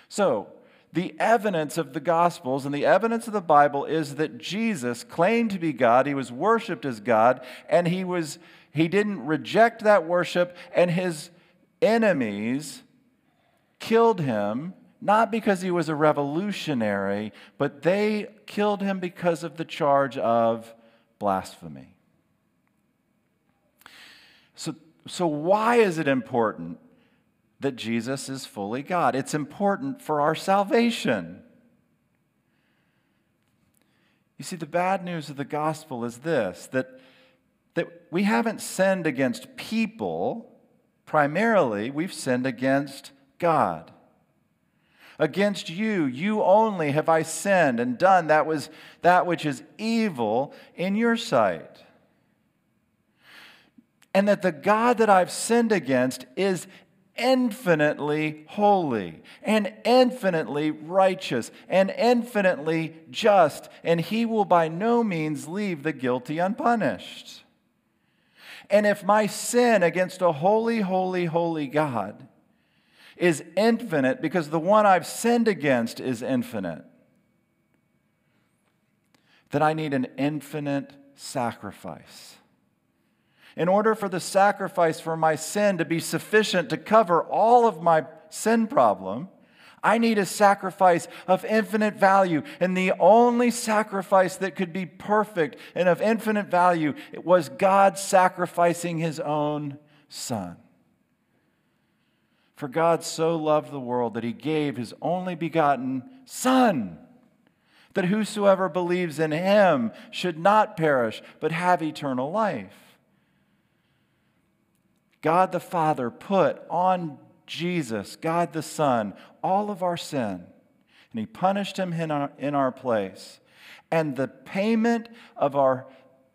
So, 0.08 0.48
the 0.92 1.14
evidence 1.18 1.76
of 1.76 1.92
the 1.92 2.00
Gospels 2.00 2.64
and 2.64 2.74
the 2.74 2.86
evidence 2.86 3.26
of 3.26 3.32
the 3.32 3.40
Bible 3.40 3.84
is 3.84 4.14
that 4.14 4.38
Jesus 4.38 5.02
claimed 5.02 5.50
to 5.50 5.58
be 5.58 5.72
God, 5.72 6.06
he 6.06 6.14
was 6.14 6.30
worshiped 6.30 6.84
as 6.84 7.00
God, 7.00 7.44
and 7.68 7.88
he, 7.88 8.04
was, 8.04 8.38
he 8.72 8.86
didn't 8.86 9.26
reject 9.26 9.82
that 9.82 10.06
worship, 10.06 10.56
and 10.72 10.92
his 10.92 11.30
enemies 11.82 12.84
killed 13.80 14.20
him 14.20 14.72
not 15.00 15.30
because 15.30 15.60
he 15.60 15.70
was 15.70 15.90
a 15.90 15.94
revolutionary, 15.94 17.32
but 17.58 17.82
they 17.82 18.28
killed 18.46 18.80
him 18.80 19.00
because 19.00 19.44
of 19.44 19.56
the 19.56 19.64
charge 19.64 20.16
of 20.16 20.72
blasphemy. 21.18 21.94
So, 24.54 24.75
so 25.06 25.26
why 25.26 25.76
is 25.76 25.99
it 25.99 26.09
important 26.09 26.78
that 27.64 27.76
Jesus 27.76 28.28
is 28.28 28.44
fully 28.44 28.83
God. 28.83 29.16
It's 29.16 29.33
important 29.33 30.02
for 30.02 30.21
our 30.21 30.35
salvation. 30.35 31.42
You 34.37 34.44
see, 34.44 34.56
the 34.56 34.66
bad 34.66 35.02
news 35.02 35.30
of 35.30 35.37
the 35.37 35.47
gospel 35.47 36.04
is 36.04 36.18
this 36.18 36.66
that, 36.73 37.00
that 37.73 37.88
we 38.11 38.25
haven't 38.25 38.61
sinned 38.61 39.06
against 39.06 39.56
people, 39.56 40.52
primarily, 41.06 41.90
we've 41.90 42.12
sinned 42.12 42.47
against 42.47 43.12
God. 43.38 43.90
Against 45.18 45.71
you, 45.71 46.06
you 46.06 46.42
only 46.42 46.90
have 46.92 47.09
I 47.09 47.23
sinned 47.23 47.78
and 47.78 47.97
done 47.97 48.26
that, 48.26 48.47
was, 48.47 48.68
that 49.02 49.26
which 49.26 49.47
is 49.47 49.62
evil 49.78 50.52
in 50.75 50.97
your 50.97 51.16
sight. 51.16 51.85
And 54.12 54.28
that 54.28 54.42
the 54.42 54.52
God 54.52 54.99
that 54.99 55.11
I've 55.11 55.30
sinned 55.30 55.73
against 55.73 56.26
is 56.37 56.66
infinitely 57.16 58.44
holy 58.49 59.23
and 59.42 59.73
infinitely 59.85 60.73
righteous 60.73 61.52
and 61.68 61.90
infinitely 61.90 62.97
just, 63.11 63.68
and 63.85 64.00
he 64.00 64.26
will 64.26 64.44
by 64.44 64.66
no 64.66 65.04
means 65.04 65.47
leave 65.47 65.85
the 65.85 65.92
guilty 65.92 66.38
unpunished. 66.38 67.44
And 68.71 68.87
if 68.87 69.04
my 69.04 69.26
sin 69.26 69.83
against 69.85 70.23
a 70.23 70.33
holy, 70.33 70.80
holy, 70.80 71.26
holy 71.26 71.68
God 71.68 72.28
is 73.16 73.42
infinite 73.56 74.21
because 74.21 74.50
the 74.50 74.59
one 74.59 74.87
I've 74.87 75.06
sinned 75.06 75.49
against 75.49 76.00
is 76.00 76.23
infinite, 76.23 76.85
then 79.50 79.62
I 79.62 79.73
need 79.73 79.94
an 79.94 80.06
infinite 80.16 80.92
sacrifice 81.14 82.37
in 83.56 83.68
order 83.68 83.94
for 83.94 84.09
the 84.09 84.21
sacrifice 84.21 85.00
for 85.00 85.16
my 85.16 85.37
sin 85.37 85.78
to 85.78 85.85
be 85.85 86.00
sufficient 86.00 86.71
to 86.71 86.76
cover 86.76 87.23
all 87.23 87.66
of 87.66 87.80
my 87.80 88.04
sin 88.30 88.66
problem, 88.66 89.28
I 89.83 89.99
need 89.99 90.18
a 90.18 90.26
sacrifice 90.26 91.06
of 91.28 91.44
infinite 91.44 91.94
value. 91.94 92.42
And 92.59 92.76
the 92.76 92.92
only 92.99 93.50
sacrifice 93.50 94.37
that 94.37 94.56
could 94.56 94.73
be 94.73 94.87
perfect 94.87 95.56
and 95.75 95.88
of 95.88 96.00
infinite 96.00 96.47
value 96.47 96.94
was 97.23 97.49
God 97.50 97.99
sacrificing 97.99 98.99
his 98.99 99.21
own 99.21 99.78
son. 100.09 100.56
For 102.56 102.68
God 102.68 103.02
so 103.02 103.37
loved 103.37 103.70
the 103.70 103.80
world 103.80 104.14
that 104.14 104.25
he 104.25 104.32
gave 104.32 104.76
his 104.76 104.94
only 105.02 105.34
begotten 105.34 106.02
son 106.25 106.99
that 107.94 108.06
whosoever 108.06 108.68
believes 108.68 109.18
in 109.18 109.30
him 109.30 109.92
should 110.11 110.38
not 110.38 110.76
perish 110.76 111.23
but 111.40 111.52
have 111.52 111.82
eternal 111.82 112.30
life. 112.30 112.99
God 115.23 115.52
the 115.52 115.61
Father 115.61 116.11
put 116.11 116.61
on 116.68 117.18
Jesus, 117.46 118.16
God 118.16 118.52
the 118.52 118.62
Son, 118.62 119.14
all 119.42 119.70
of 119.70 119.82
our 119.82 119.96
sin, 119.96 120.44
and 121.12 121.20
He 121.20 121.25
punished 121.25 121.78
Him 121.78 121.94
in 121.94 122.11
our, 122.11 122.30
in 122.38 122.54
our 122.54 122.70
place. 122.70 123.40
And 123.90 124.16
the 124.16 124.28
payment 124.28 125.08
of, 125.34 125.56
our, 125.56 125.87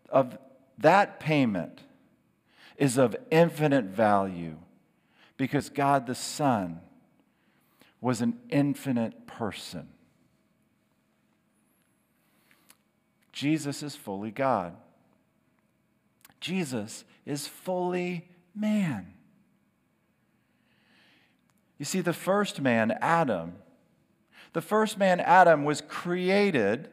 of 0.08 0.36
that 0.78 1.20
payment 1.20 1.82
is 2.78 2.98
of 2.98 3.14
infinite 3.30 3.84
value 3.84 4.56
because 5.40 5.70
God 5.70 6.06
the 6.06 6.14
Son 6.14 6.80
was 7.98 8.20
an 8.20 8.36
infinite 8.50 9.26
person. 9.26 9.88
Jesus 13.32 13.82
is 13.82 13.96
fully 13.96 14.32
God. 14.32 14.76
Jesus 16.40 17.04
is 17.24 17.46
fully 17.46 18.28
man. 18.54 19.14
You 21.78 21.86
see, 21.86 22.02
the 22.02 22.12
first 22.12 22.60
man, 22.60 22.98
Adam, 23.00 23.54
the 24.52 24.60
first 24.60 24.98
man, 24.98 25.20
Adam, 25.20 25.64
was 25.64 25.80
created 25.80 26.90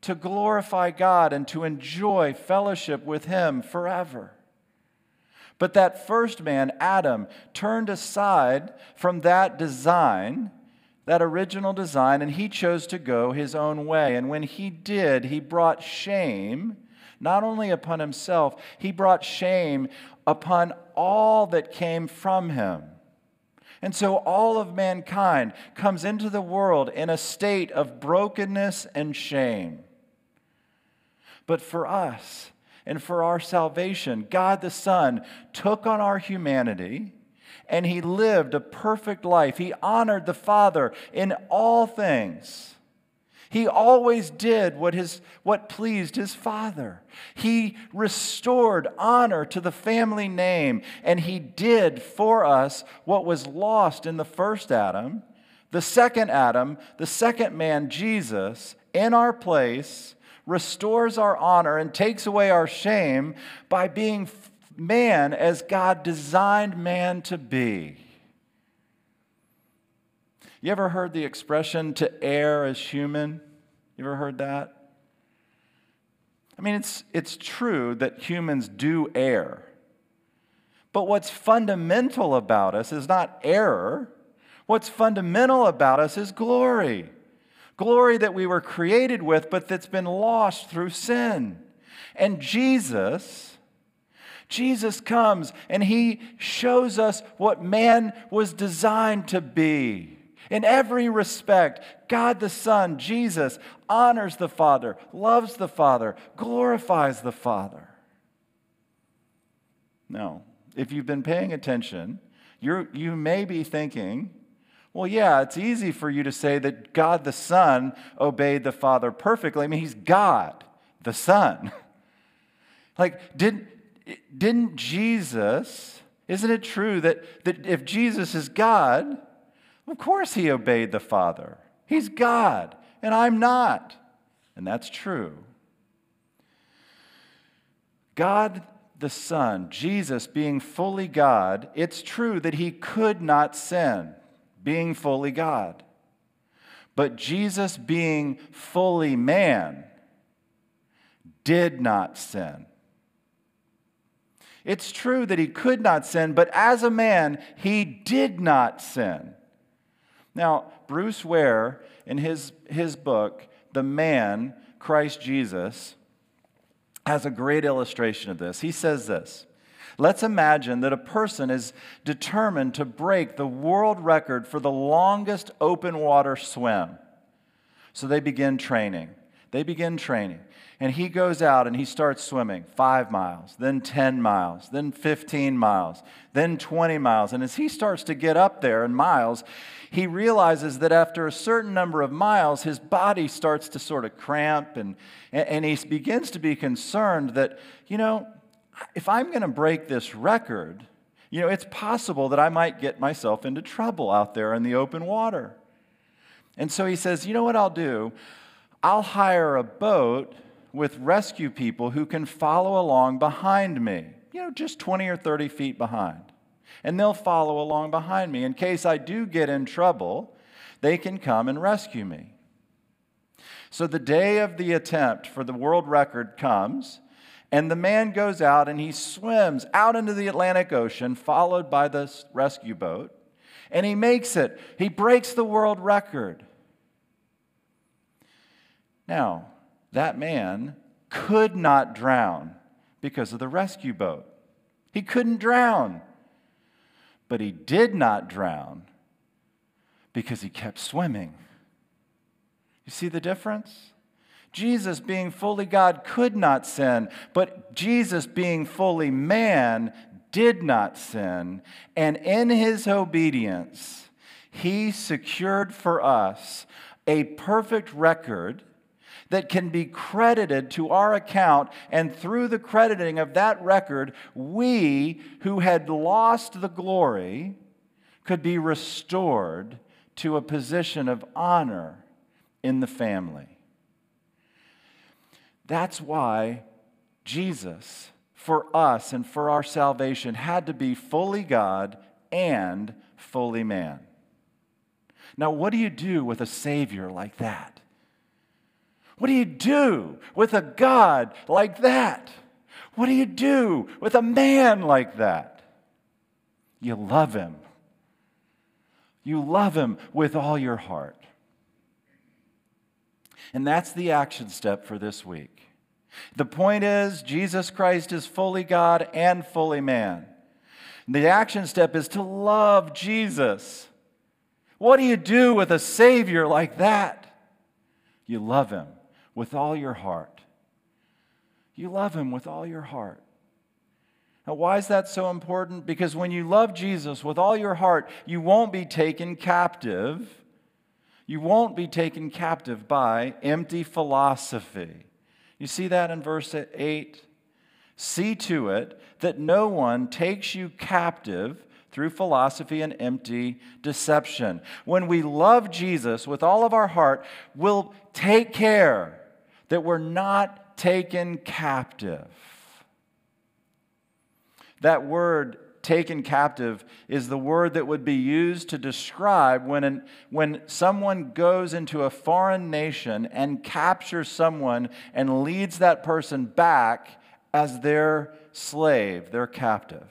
to 0.00 0.16
glorify 0.16 0.90
God 0.90 1.32
and 1.32 1.46
to 1.46 1.62
enjoy 1.62 2.34
fellowship 2.34 3.04
with 3.04 3.26
Him 3.26 3.62
forever. 3.62 4.32
But 5.58 5.74
that 5.74 6.06
first 6.06 6.42
man, 6.42 6.72
Adam, 6.80 7.26
turned 7.52 7.88
aside 7.88 8.72
from 8.96 9.20
that 9.20 9.58
design, 9.58 10.50
that 11.06 11.22
original 11.22 11.72
design, 11.72 12.22
and 12.22 12.32
he 12.32 12.48
chose 12.48 12.86
to 12.88 12.98
go 12.98 13.32
his 13.32 13.54
own 13.54 13.86
way. 13.86 14.16
And 14.16 14.28
when 14.28 14.42
he 14.42 14.70
did, 14.70 15.26
he 15.26 15.40
brought 15.40 15.82
shame 15.82 16.76
not 17.20 17.42
only 17.42 17.70
upon 17.70 18.00
himself, 18.00 18.60
he 18.78 18.92
brought 18.92 19.24
shame 19.24 19.88
upon 20.26 20.72
all 20.94 21.46
that 21.48 21.72
came 21.72 22.06
from 22.06 22.50
him. 22.50 22.82
And 23.80 23.94
so 23.94 24.16
all 24.16 24.58
of 24.58 24.74
mankind 24.74 25.52
comes 25.74 26.04
into 26.04 26.30
the 26.30 26.40
world 26.40 26.88
in 26.90 27.10
a 27.10 27.16
state 27.16 27.70
of 27.72 28.00
brokenness 28.00 28.86
and 28.94 29.14
shame. 29.14 29.80
But 31.46 31.60
for 31.60 31.86
us 31.86 32.50
and 32.86 33.02
for 33.02 33.22
our 33.22 33.40
salvation, 33.40 34.26
God 34.30 34.60
the 34.60 34.70
Son 34.70 35.24
took 35.52 35.86
on 35.86 36.00
our 36.00 36.18
humanity 36.18 37.12
and 37.68 37.86
he 37.86 38.00
lived 38.00 38.54
a 38.54 38.60
perfect 38.60 39.24
life. 39.24 39.58
He 39.58 39.72
honored 39.82 40.26
the 40.26 40.34
Father 40.34 40.92
in 41.12 41.32
all 41.48 41.86
things. 41.86 42.74
He 43.54 43.68
always 43.68 44.30
did 44.30 44.76
what, 44.76 44.94
his, 44.94 45.20
what 45.44 45.68
pleased 45.68 46.16
his 46.16 46.34
father. 46.34 47.02
He 47.36 47.76
restored 47.92 48.88
honor 48.98 49.44
to 49.44 49.60
the 49.60 49.70
family 49.70 50.26
name, 50.26 50.82
and 51.04 51.20
he 51.20 51.38
did 51.38 52.02
for 52.02 52.44
us 52.44 52.82
what 53.04 53.24
was 53.24 53.46
lost 53.46 54.06
in 54.06 54.16
the 54.16 54.24
first 54.24 54.72
Adam. 54.72 55.22
The 55.70 55.80
second 55.82 56.32
Adam, 56.32 56.78
the 56.98 57.06
second 57.06 57.56
man, 57.56 57.90
Jesus, 57.90 58.74
in 58.92 59.14
our 59.14 59.32
place, 59.32 60.16
restores 60.46 61.18
our 61.18 61.36
honor 61.36 61.78
and 61.78 61.92
takes 61.92 62.26
away 62.26 62.50
our 62.50 62.66
shame 62.66 63.34
by 63.68 63.88
being 63.88 64.28
man 64.76 65.32
as 65.32 65.62
God 65.62 66.02
designed 66.02 66.76
man 66.76 67.22
to 67.22 67.38
be. 67.38 67.96
You 70.60 70.72
ever 70.72 70.88
heard 70.88 71.12
the 71.12 71.24
expression 71.24 71.94
to 71.94 72.24
err 72.24 72.64
as 72.64 72.78
human? 72.78 73.40
You 73.96 74.04
ever 74.04 74.16
heard 74.16 74.38
that? 74.38 74.90
I 76.58 76.62
mean, 76.62 76.74
it's, 76.74 77.04
it's 77.12 77.36
true 77.36 77.94
that 77.96 78.22
humans 78.22 78.68
do 78.68 79.10
err. 79.14 79.62
But 80.92 81.08
what's 81.08 81.28
fundamental 81.28 82.34
about 82.36 82.74
us 82.74 82.92
is 82.92 83.08
not 83.08 83.40
error. 83.42 84.08
What's 84.66 84.88
fundamental 84.88 85.66
about 85.66 86.00
us 86.00 86.16
is 86.16 86.32
glory. 86.32 87.10
Glory 87.76 88.18
that 88.18 88.34
we 88.34 88.46
were 88.46 88.60
created 88.60 89.22
with, 89.22 89.50
but 89.50 89.68
that's 89.68 89.86
been 89.86 90.04
lost 90.04 90.70
through 90.70 90.90
sin. 90.90 91.58
And 92.14 92.40
Jesus, 92.40 93.58
Jesus 94.48 95.00
comes 95.00 95.52
and 95.68 95.82
he 95.82 96.20
shows 96.38 96.98
us 96.98 97.22
what 97.36 97.62
man 97.62 98.12
was 98.30 98.52
designed 98.52 99.28
to 99.28 99.40
be. 99.40 100.18
In 100.50 100.64
every 100.64 101.08
respect, 101.08 102.08
God 102.08 102.38
the 102.38 102.50
Son, 102.50 102.98
Jesus, 102.98 103.58
honors 103.88 104.36
the 104.36 104.48
Father, 104.48 104.96
loves 105.12 105.54
the 105.56 105.68
Father, 105.68 106.14
glorifies 106.36 107.22
the 107.22 107.32
Father. 107.32 107.88
Now, 110.08 110.42
if 110.76 110.92
you've 110.92 111.06
been 111.06 111.22
paying 111.22 111.52
attention, 111.52 112.20
you 112.60 112.88
you 112.92 113.16
may 113.16 113.44
be 113.44 113.64
thinking, 113.64 114.30
well, 114.94 115.08
yeah, 115.08 115.42
it's 115.42 115.58
easy 115.58 115.90
for 115.90 116.08
you 116.08 116.22
to 116.22 116.32
say 116.32 116.58
that 116.60 116.94
God 116.94 117.24
the 117.24 117.32
Son 117.32 117.92
obeyed 118.18 118.62
the 118.62 118.72
Father 118.72 119.10
perfectly. 119.10 119.64
I 119.64 119.66
mean, 119.66 119.80
He's 119.80 119.94
God, 119.94 120.64
the 121.02 121.12
Son. 121.12 121.72
like, 122.98 123.36
didn't, 123.36 123.66
didn't 124.36 124.76
Jesus, 124.76 126.00
isn't 126.28 126.50
it 126.50 126.62
true 126.62 127.00
that, 127.00 127.44
that 127.44 127.66
if 127.66 127.84
Jesus 127.84 128.36
is 128.36 128.48
God, 128.48 129.18
of 129.88 129.98
course 129.98 130.34
he 130.34 130.50
obeyed 130.50 130.92
the 130.92 131.00
Father. 131.00 131.58
He's 131.86 132.08
God, 132.08 132.76
and 133.02 133.14
I'm 133.14 133.38
not. 133.38 133.96
And 134.56 134.64
that's 134.66 134.88
true. 134.88 135.36
God 138.14 138.62
the 138.98 139.10
Son, 139.10 139.68
Jesus 139.70 140.28
being 140.28 140.60
fully 140.60 141.08
God, 141.08 141.68
it's 141.74 142.00
true 142.00 142.38
that 142.40 142.54
he 142.54 142.70
could 142.70 143.20
not 143.20 143.56
sin, 143.56 144.14
being 144.64 144.94
fully 144.94 145.30
God. 145.30 145.84
But 146.96 147.16
Jesus 147.16 147.76
being 147.76 148.38
fully 148.50 149.14
man 149.14 149.84
did 151.44 151.80
not 151.80 152.16
sin. 152.16 152.66
It's 154.64 154.90
true 154.90 155.26
that 155.26 155.38
he 155.38 155.46
could 155.46 155.82
not 155.82 156.06
sin, 156.06 156.32
but 156.32 156.48
as 156.52 156.82
a 156.82 156.90
man, 156.90 157.42
he 157.56 157.84
did 157.84 158.40
not 158.40 158.80
sin. 158.80 159.34
Now, 160.34 160.72
Bruce 160.88 161.24
Ware, 161.24 161.84
in 162.06 162.18
his, 162.18 162.52
his 162.68 162.96
book, 162.96 163.46
The 163.72 163.82
Man, 163.82 164.54
Christ 164.78 165.20
Jesus, 165.20 165.96
has 167.06 167.26
a 167.26 167.30
great 167.30 167.64
illustration 167.64 168.30
of 168.30 168.38
this. 168.38 168.60
He 168.60 168.72
says 168.72 169.06
this 169.06 169.46
Let's 169.98 170.22
imagine 170.22 170.80
that 170.80 170.92
a 170.92 170.98
person 170.98 171.50
is 171.50 171.72
determined 172.04 172.74
to 172.74 172.84
break 172.84 173.36
the 173.36 173.46
world 173.46 174.00
record 174.00 174.46
for 174.46 174.60
the 174.60 174.70
longest 174.70 175.50
open 175.60 175.98
water 175.98 176.36
swim. 176.36 176.98
So 177.92 178.06
they 178.06 178.20
begin 178.20 178.58
training. 178.58 179.10
They 179.52 179.62
begin 179.62 179.96
training. 179.96 180.40
And 180.80 180.92
he 180.92 181.08
goes 181.08 181.40
out 181.40 181.68
and 181.68 181.76
he 181.76 181.84
starts 181.84 182.24
swimming 182.24 182.64
five 182.74 183.10
miles, 183.10 183.54
then 183.58 183.80
10 183.80 184.20
miles, 184.20 184.68
then 184.70 184.90
15 184.90 185.56
miles, 185.56 186.02
then 186.32 186.58
20 186.58 186.98
miles. 186.98 187.32
And 187.32 187.42
as 187.44 187.54
he 187.54 187.68
starts 187.68 188.02
to 188.04 188.14
get 188.14 188.36
up 188.36 188.60
there 188.60 188.84
in 188.84 188.92
miles, 188.92 189.44
he 189.90 190.08
realizes 190.08 190.80
that 190.80 190.90
after 190.90 191.28
a 191.28 191.32
certain 191.32 191.72
number 191.72 192.02
of 192.02 192.10
miles, 192.10 192.64
his 192.64 192.80
body 192.80 193.28
starts 193.28 193.68
to 193.70 193.78
sort 193.78 194.04
of 194.04 194.16
cramp 194.16 194.76
and, 194.76 194.96
and 195.30 195.64
he 195.64 195.76
begins 195.86 196.32
to 196.32 196.40
be 196.40 196.56
concerned 196.56 197.30
that, 197.30 197.60
you 197.86 197.96
know, 197.96 198.26
if 198.94 199.08
I'm 199.08 199.30
going 199.30 199.42
to 199.42 199.48
break 199.48 199.88
this 199.88 200.14
record, 200.14 200.86
you 201.30 201.40
know, 201.40 201.48
it's 201.48 201.66
possible 201.70 202.28
that 202.28 202.40
I 202.40 202.48
might 202.48 202.80
get 202.80 203.00
myself 203.00 203.44
into 203.44 203.62
trouble 203.62 204.10
out 204.10 204.34
there 204.34 204.54
in 204.54 204.62
the 204.62 204.74
open 204.74 205.04
water. 205.04 205.54
And 206.56 206.70
so 206.70 206.86
he 206.86 206.96
says, 206.96 207.26
you 207.26 207.34
know 207.34 207.44
what 207.44 207.56
I'll 207.56 207.70
do? 207.70 208.12
I'll 208.82 209.02
hire 209.02 209.56
a 209.56 209.64
boat 209.64 210.34
with 210.72 210.98
rescue 210.98 211.50
people 211.50 211.90
who 211.90 212.06
can 212.06 212.24
follow 212.24 212.80
along 212.80 213.18
behind 213.18 213.84
me, 213.84 214.06
you 214.32 214.42
know, 214.42 214.50
just 214.50 214.78
20 214.78 215.08
or 215.08 215.16
30 215.16 215.48
feet 215.48 215.78
behind 215.78 216.20
and 216.82 216.98
they'll 217.00 217.14
follow 217.14 217.60
along 217.60 217.90
behind 217.90 218.30
me. 218.30 218.44
In 218.44 218.54
case 218.54 218.84
I 218.84 218.98
do 218.98 219.26
get 219.26 219.48
in 219.48 219.64
trouble, 219.64 220.36
they 220.80 220.98
can 220.98 221.18
come 221.18 221.48
and 221.48 221.60
rescue 221.60 222.04
me. 222.04 222.34
So 223.70 223.86
the 223.86 223.98
day 223.98 224.38
of 224.38 224.56
the 224.56 224.72
attempt 224.72 225.26
for 225.26 225.44
the 225.44 225.52
world 225.52 225.88
record 225.88 226.34
comes, 226.36 227.00
and 227.54 227.70
the 227.70 227.76
man 227.76 228.10
goes 228.10 228.42
out 228.42 228.68
and 228.68 228.80
he 228.80 228.90
swims 228.90 229.64
out 229.72 229.96
into 229.96 230.12
the 230.12 230.26
Atlantic 230.26 230.72
Ocean, 230.72 231.14
followed 231.14 231.70
by 231.70 231.88
this 231.88 232.24
rescue 232.32 232.74
boat, 232.74 233.12
and 233.70 233.86
he 233.86 233.94
makes 233.94 234.36
it. 234.36 234.60
He 234.78 234.88
breaks 234.88 235.32
the 235.32 235.44
world 235.44 235.78
record. 235.78 236.44
Now, 239.06 239.46
that 239.92 240.18
man 240.18 240.76
could 241.10 241.54
not 241.54 241.94
drown 241.94 242.56
because 243.00 243.32
of 243.32 243.38
the 243.38 243.48
rescue 243.48 243.94
boat. 243.94 244.26
He 244.92 245.02
couldn't 245.02 245.38
drown 245.38 246.00
but 247.28 247.40
he 247.40 247.50
did 247.50 247.94
not 247.94 248.28
drown 248.28 248.82
because 250.12 250.42
he 250.42 250.48
kept 250.48 250.78
swimming. 250.78 251.34
You 252.84 252.92
see 252.92 253.08
the 253.08 253.20
difference? 253.20 253.92
Jesus, 254.54 255.00
being 255.00 255.30
fully 255.30 255.66
God, 255.66 256.02
could 256.04 256.36
not 256.36 256.64
sin, 256.64 257.08
but 257.34 257.74
Jesus, 257.74 258.26
being 258.26 258.64
fully 258.64 259.10
man, 259.10 259.92
did 260.32 260.62
not 260.62 260.96
sin. 260.96 261.60
And 261.94 262.16
in 262.16 262.48
his 262.48 262.86
obedience, 262.86 264.08
he 264.50 264.92
secured 264.92 265.74
for 265.74 266.02
us 266.02 266.66
a 267.06 267.24
perfect 267.24 267.92
record 267.92 268.62
that 269.30 269.48
can 269.48 269.70
be 269.70 269.84
credited 269.84 270.70
to 270.70 270.90
our 270.90 271.14
account. 271.14 271.68
And 271.90 272.14
through 272.14 272.48
the 272.48 272.58
crediting 272.58 273.18
of 273.18 273.34
that 273.34 273.60
record, 273.60 274.12
we 274.34 275.20
who 275.40 275.58
had 275.58 275.88
lost 275.90 276.60
the 276.60 276.68
glory 276.68 277.56
could 278.24 278.42
be 278.42 278.58
restored 278.58 279.80
to 280.16 280.36
a 280.36 280.42
position 280.42 281.08
of 281.08 281.24
honor 281.34 282.04
in 282.62 282.78
the 282.78 282.86
family. 282.86 283.53
That's 285.66 286.00
why 286.00 286.62
Jesus, 287.24 288.10
for 288.34 288.66
us 288.76 289.12
and 289.12 289.26
for 289.26 289.50
our 289.50 289.62
salvation, 289.62 290.34
had 290.34 290.66
to 290.66 290.74
be 290.74 290.94
fully 290.94 291.42
God 291.42 291.96
and 292.30 292.94
fully 293.16 293.64
man. 293.64 294.00
Now, 295.36 295.50
what 295.50 295.70
do 295.70 295.78
you 295.78 295.90
do 295.90 296.24
with 296.24 296.40
a 296.40 296.46
Savior 296.46 297.10
like 297.10 297.38
that? 297.38 297.80
What 299.18 299.28
do 299.28 299.32
you 299.32 299.44
do 299.44 300.18
with 300.34 300.54
a 300.54 300.62
God 300.62 301.34
like 301.48 301.78
that? 301.78 302.30
What 302.94 303.06
do 303.06 303.12
you 303.12 303.26
do 303.26 303.88
with 304.00 304.14
a 304.14 304.22
man 304.22 304.82
like 304.82 305.16
that? 305.16 305.62
You 306.80 306.96
love 306.96 307.34
him. 307.34 307.56
You 309.22 309.42
love 309.42 309.76
him 309.76 309.98
with 310.12 310.36
all 310.36 310.58
your 310.58 310.76
heart. 310.76 311.16
And 313.52 313.66
that's 313.66 313.92
the 313.92 314.10
action 314.10 314.48
step 314.48 314.84
for 314.84 314.98
this 314.98 315.24
week. 315.24 315.53
The 316.36 316.44
point 316.44 316.84
is, 316.84 317.22
Jesus 317.22 317.70
Christ 317.70 318.12
is 318.12 318.26
fully 318.26 318.64
God 318.64 319.08
and 319.14 319.46
fully 319.46 319.80
man. 319.80 320.26
The 321.06 321.26
action 321.28 321.66
step 321.66 321.94
is 321.94 322.08
to 322.08 322.22
love 322.22 322.94
Jesus. 322.94 323.88
What 324.78 324.96
do 324.96 325.04
you 325.04 325.16
do 325.16 325.54
with 325.54 325.70
a 325.70 325.78
Savior 325.78 326.46
like 326.46 326.78
that? 326.78 327.26
You 328.26 328.38
love 328.38 328.70
him 328.70 328.86
with 329.34 329.54
all 329.54 329.76
your 329.76 329.92
heart. 329.92 330.40
You 331.74 331.90
love 331.90 332.14
him 332.14 332.30
with 332.30 332.46
all 332.46 332.66
your 332.66 332.82
heart. 332.82 333.20
Now, 334.46 334.54
why 334.54 334.78
is 334.78 334.88
that 334.88 335.08
so 335.08 335.30
important? 335.30 335.86
Because 335.86 336.14
when 336.14 336.30
you 336.30 336.46
love 336.46 336.74
Jesus 336.74 337.24
with 337.24 337.38
all 337.38 337.56
your 337.56 337.74
heart, 337.74 338.08
you 338.26 338.40
won't 338.40 338.72
be 338.72 338.84
taken 338.84 339.36
captive. 339.36 340.42
You 341.26 341.40
won't 341.40 341.74
be 341.74 341.86
taken 341.86 342.30
captive 342.30 342.86
by 342.86 343.34
empty 343.42 343.82
philosophy. 343.82 345.06
You 345.58 345.66
see 345.66 345.88
that 345.88 346.10
in 346.10 346.22
verse 346.22 346.54
8? 346.54 347.22
See 347.96 348.34
to 348.34 348.70
it 348.70 349.00
that 349.20 349.38
no 349.38 349.68
one 349.68 350.08
takes 350.08 350.54
you 350.54 350.68
captive 350.68 351.64
through 351.92 352.10
philosophy 352.10 352.82
and 352.82 352.96
empty 352.98 353.60
deception. 353.80 354.60
When 354.84 355.06
we 355.06 355.22
love 355.22 355.70
Jesus 355.70 356.26
with 356.26 356.42
all 356.42 356.64
of 356.64 356.74
our 356.74 356.88
heart, 356.88 357.24
we'll 357.54 357.94
take 358.12 358.52
care 358.52 359.20
that 359.68 359.84
we're 359.84 359.98
not 359.98 360.76
taken 360.76 361.38
captive. 361.38 362.26
That 364.80 365.06
word 365.06 365.56
taken 365.84 366.22
captive 366.22 366.84
is 367.06 367.28
the 367.28 367.38
word 367.38 367.74
that 367.74 367.86
would 367.86 368.04
be 368.04 368.14
used 368.14 368.70
to 368.70 368.78
describe 368.78 369.66
when, 369.66 369.84
an, 369.84 370.02
when 370.30 370.62
someone 370.66 371.30
goes 371.32 371.72
into 371.74 372.02
a 372.02 372.10
foreign 372.10 372.70
nation 372.70 373.26
and 373.26 373.62
captures 373.62 374.28
someone 374.28 374.88
and 375.12 375.44
leads 375.44 375.78
that 375.78 376.02
person 376.02 376.46
back 376.46 377.22
as 377.52 377.80
their 377.80 378.34
slave, 378.50 379.30
their 379.30 379.46
captive. 379.46 380.10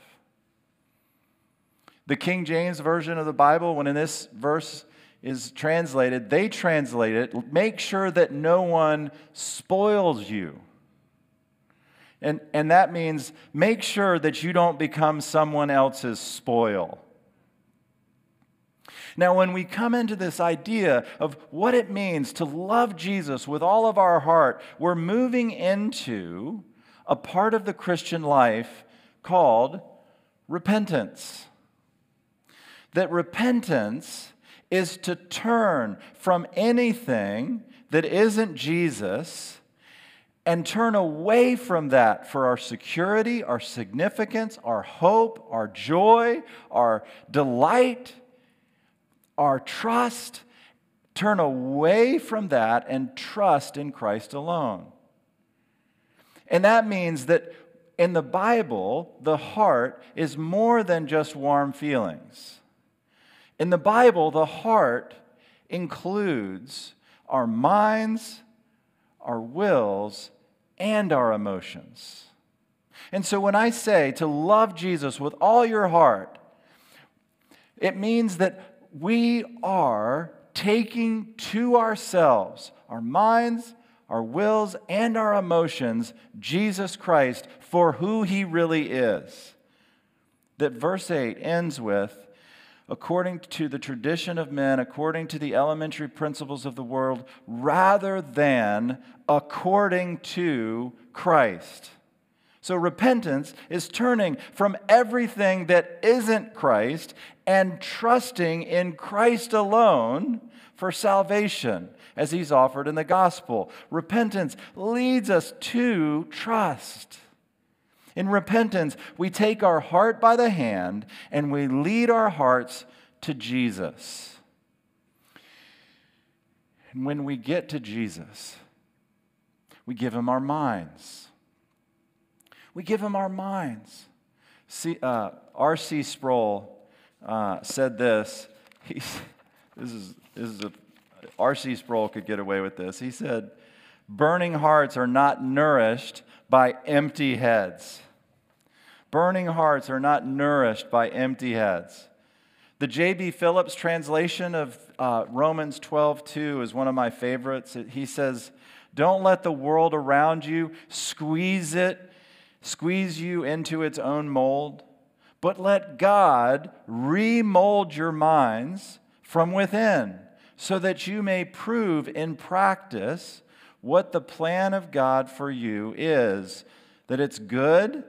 The 2.08 2.16
King 2.16 2.46
James 2.46 2.80
Version 2.80 3.18
of 3.18 3.26
the 3.26 3.34
Bible, 3.34 3.76
when 3.76 3.88
in 3.88 3.96
this 3.96 4.28
verse 4.34 4.86
is 5.22 5.52
translated, 5.52 6.30
they 6.30 6.50
translate 6.50 7.16
it 7.16 7.52
make 7.52 7.80
sure 7.80 8.12
that 8.12 8.32
no 8.32 8.62
one 8.62 9.12
spoils 9.32 10.30
you. 10.30 10.60
And, 12.24 12.40
and 12.54 12.72
that 12.72 12.92
means 12.92 13.34
make 13.54 13.84
sure 13.84 14.18
that 14.18 14.42
you 14.42 14.54
don't 14.54 14.80
become 14.80 15.22
someone 15.22 15.70
else's 15.70 16.20
spoil. 16.20 17.00
Now, 19.16 19.36
when 19.36 19.54
we 19.54 19.64
come 19.64 19.94
into 19.94 20.16
this 20.16 20.40
idea 20.40 21.06
of 21.20 21.38
what 21.52 21.76
it 21.76 21.92
means 21.92 22.34
to 22.34 22.46
love 22.46 22.96
Jesus 22.96 23.48
with 23.48 23.62
all 23.62 23.86
of 23.86 24.00
our 24.00 24.22
heart, 24.22 24.62
we're 24.80 24.96
moving 24.96 25.52
into 25.52 26.64
a 27.06 27.16
part 27.16 27.54
of 27.54 27.66
the 27.66 27.74
Christian 27.74 28.24
life 28.24 28.84
called 29.22 29.82
repentance 30.48 31.46
that 32.94 33.12
repentance 33.12 34.34
is 34.72 34.98
to 34.98 35.16
turn 35.16 35.98
from 36.14 36.48
anything 36.54 37.64
that 37.92 38.06
isn't 38.06 38.56
Jesus 38.56 39.60
and 40.46 40.66
turn 40.66 40.96
away 40.96 41.56
from 41.56 41.90
that 41.90 42.30
for 42.30 42.48
our 42.48 42.58
security, 42.58 43.44
our 43.44 43.60
significance, 43.60 44.60
our 44.64 44.82
hope, 44.82 45.48
our 45.50 45.68
joy, 45.68 46.44
our 46.70 47.04
delight, 47.32 48.14
our 49.38 49.60
trust. 49.60 50.42
Turn 51.16 51.40
away 51.40 52.18
from 52.18 52.50
that 52.50 52.86
and 52.90 53.16
trust 53.16 53.78
in 53.78 53.92
Christ 53.92 54.34
alone. 54.34 54.88
And 56.48 56.66
that 56.66 56.88
means 56.88 57.28
that 57.28 57.54
in 57.98 58.14
the 58.14 58.24
Bible, 58.24 59.16
the 59.22 59.38
heart 59.38 60.04
is 60.16 60.38
more 60.38 60.84
than 60.84 61.08
just 61.08 61.36
warm 61.36 61.72
feelings. 61.72 62.60
In 63.60 63.70
the 63.70 63.78
Bible, 63.78 64.32
the 64.32 64.46
heart 64.46 65.14
includes 65.70 66.96
our 67.30 67.48
minds, 67.48 68.42
our 69.22 69.40
wills, 69.40 70.32
and 70.84 71.14
our 71.14 71.32
emotions. 71.32 72.26
And 73.14 73.26
so 73.26 73.40
when 73.40 73.56
I 73.56 73.70
say 73.70 74.12
to 74.14 74.28
love 74.28 74.76
Jesus 74.76 75.18
with 75.18 75.34
all 75.40 75.66
your 75.66 75.88
heart, 75.88 76.38
it 77.78 77.96
means 77.96 78.38
that 78.38 78.78
we 78.92 79.46
are 79.64 80.34
taking 80.54 81.34
to 81.36 81.78
ourselves, 81.78 82.74
our 82.90 83.02
minds, 83.02 83.74
our 84.10 84.22
wills, 84.22 84.76
and 84.90 85.16
our 85.16 85.34
emotions, 85.36 86.14
Jesus 86.38 86.98
Christ 86.98 87.48
for 87.62 87.94
who 87.94 88.24
he 88.24 88.44
really 88.44 88.92
is. 88.92 89.54
That 90.58 90.74
verse 90.74 91.10
8 91.10 91.38
ends 91.40 91.80
with 91.80 92.28
according 92.90 93.40
to 93.40 93.68
the 93.68 93.80
tradition 93.80 94.38
of 94.38 94.52
men, 94.52 94.80
according 94.80 95.28
to 95.28 95.40
the 95.40 95.56
elementary 95.56 96.08
principles 96.08 96.66
of 96.66 96.76
the 96.76 96.84
world, 96.84 97.24
rather 97.48 98.22
than 98.22 98.98
according 99.28 100.18
to 100.20 100.92
Christ. 101.14 101.92
So, 102.62 102.76
repentance 102.76 103.54
is 103.70 103.90
turning 103.90 104.38
from 104.54 104.78
everything 104.88 105.66
that 105.66 106.00
isn't 106.02 106.54
Christ 106.54 107.14
and 107.46 107.82
trusting 107.82 108.64
in 108.64 108.94
Christ 108.94 109.52
alone 109.52 110.40
for 110.76 110.92
salvation 110.92 111.90
as 112.16 112.32
he's 112.32 112.52
offered 112.52 112.88
in 112.88 112.96
the 112.96 113.04
gospel. 113.04 113.70
Repentance 113.90 114.56
leads 114.76 115.30
us 115.30 115.54
to 115.60 116.26
trust. 116.30 117.20
In 118.16 118.30
repentance, 118.30 118.96
we 119.18 119.30
take 119.30 119.64
our 119.64 119.80
heart 119.80 120.22
by 120.22 120.36
the 120.36 120.50
hand 120.50 121.06
and 121.32 121.52
we 121.52 121.68
lead 121.68 122.10
our 122.10 122.30
hearts 122.30 122.86
to 123.22 123.34
Jesus. 123.34 124.38
And 126.92 127.06
when 127.06 127.24
we 127.24 127.38
get 127.38 127.70
to 127.70 127.80
Jesus, 127.80 128.58
we 129.86 129.96
give 129.96 130.14
him 130.14 130.30
our 130.30 130.40
minds. 130.40 131.28
We 132.74 132.84
give 132.84 133.02
him 133.02 133.16
our 133.16 133.30
minds. 133.30 134.06
See, 134.68 134.98
uh, 135.02 135.32
R.C. 135.56 136.04
Sproul 136.04 136.78
uh, 137.26 137.62
said 137.64 137.98
this. 137.98 138.48
He, 138.86 138.96
this 139.78 139.94
is, 139.94 140.14
this 140.36 140.50
is 140.50 140.62
a, 140.62 140.72
R.C. 141.40 141.78
Sproul 141.78 142.10
could 142.10 142.26
get 142.26 142.38
away 142.38 142.60
with 142.60 142.76
this. 142.76 143.00
He 143.00 143.12
said, 143.12 143.52
Burning 144.10 144.56
hearts 144.56 144.98
are 144.98 145.08
not 145.08 145.42
nourished 145.42 146.22
by 146.54 146.76
empty 146.86 147.38
heads. 147.38 148.00
Burning 149.10 149.48
hearts 149.48 149.90
are 149.90 150.00
not 150.00 150.24
nourished 150.24 150.92
by 150.92 151.08
empty 151.08 151.54
heads. 151.54 152.10
The 152.78 152.86
J.B. 152.86 153.32
Phillips 153.32 153.74
translation 153.74 154.54
of 154.54 154.78
uh, 155.00 155.26
Romans 155.30 155.80
12, 155.80 156.24
2 156.24 156.62
is 156.62 156.72
one 156.72 156.88
of 156.88 156.94
my 156.94 157.10
favorites. 157.10 157.76
He 157.90 158.06
says, 158.06 158.52
Don't 158.94 159.24
let 159.24 159.42
the 159.42 159.52
world 159.52 159.96
around 159.96 160.46
you 160.46 160.70
squeeze 160.90 161.74
it, 161.74 162.12
squeeze 162.62 163.20
you 163.20 163.44
into 163.44 163.82
its 163.82 163.98
own 163.98 164.30
mold, 164.30 164.84
but 165.42 165.60
let 165.60 165.98
God 165.98 166.70
remold 166.86 167.96
your 167.96 168.12
minds 168.12 169.00
from 169.24 169.54
within 169.54 170.20
so 170.56 170.78
that 170.78 171.08
you 171.08 171.24
may 171.24 171.46
prove 171.46 172.08
in 172.10 172.36
practice 172.36 173.42
what 173.84 174.14
the 174.14 174.22
plan 174.22 174.74
of 174.74 174.92
God 174.92 175.30
for 175.30 175.52
you 175.52 175.94
is 175.98 176.64
that 177.08 177.20
it's 177.20 177.38
good, 177.38 178.06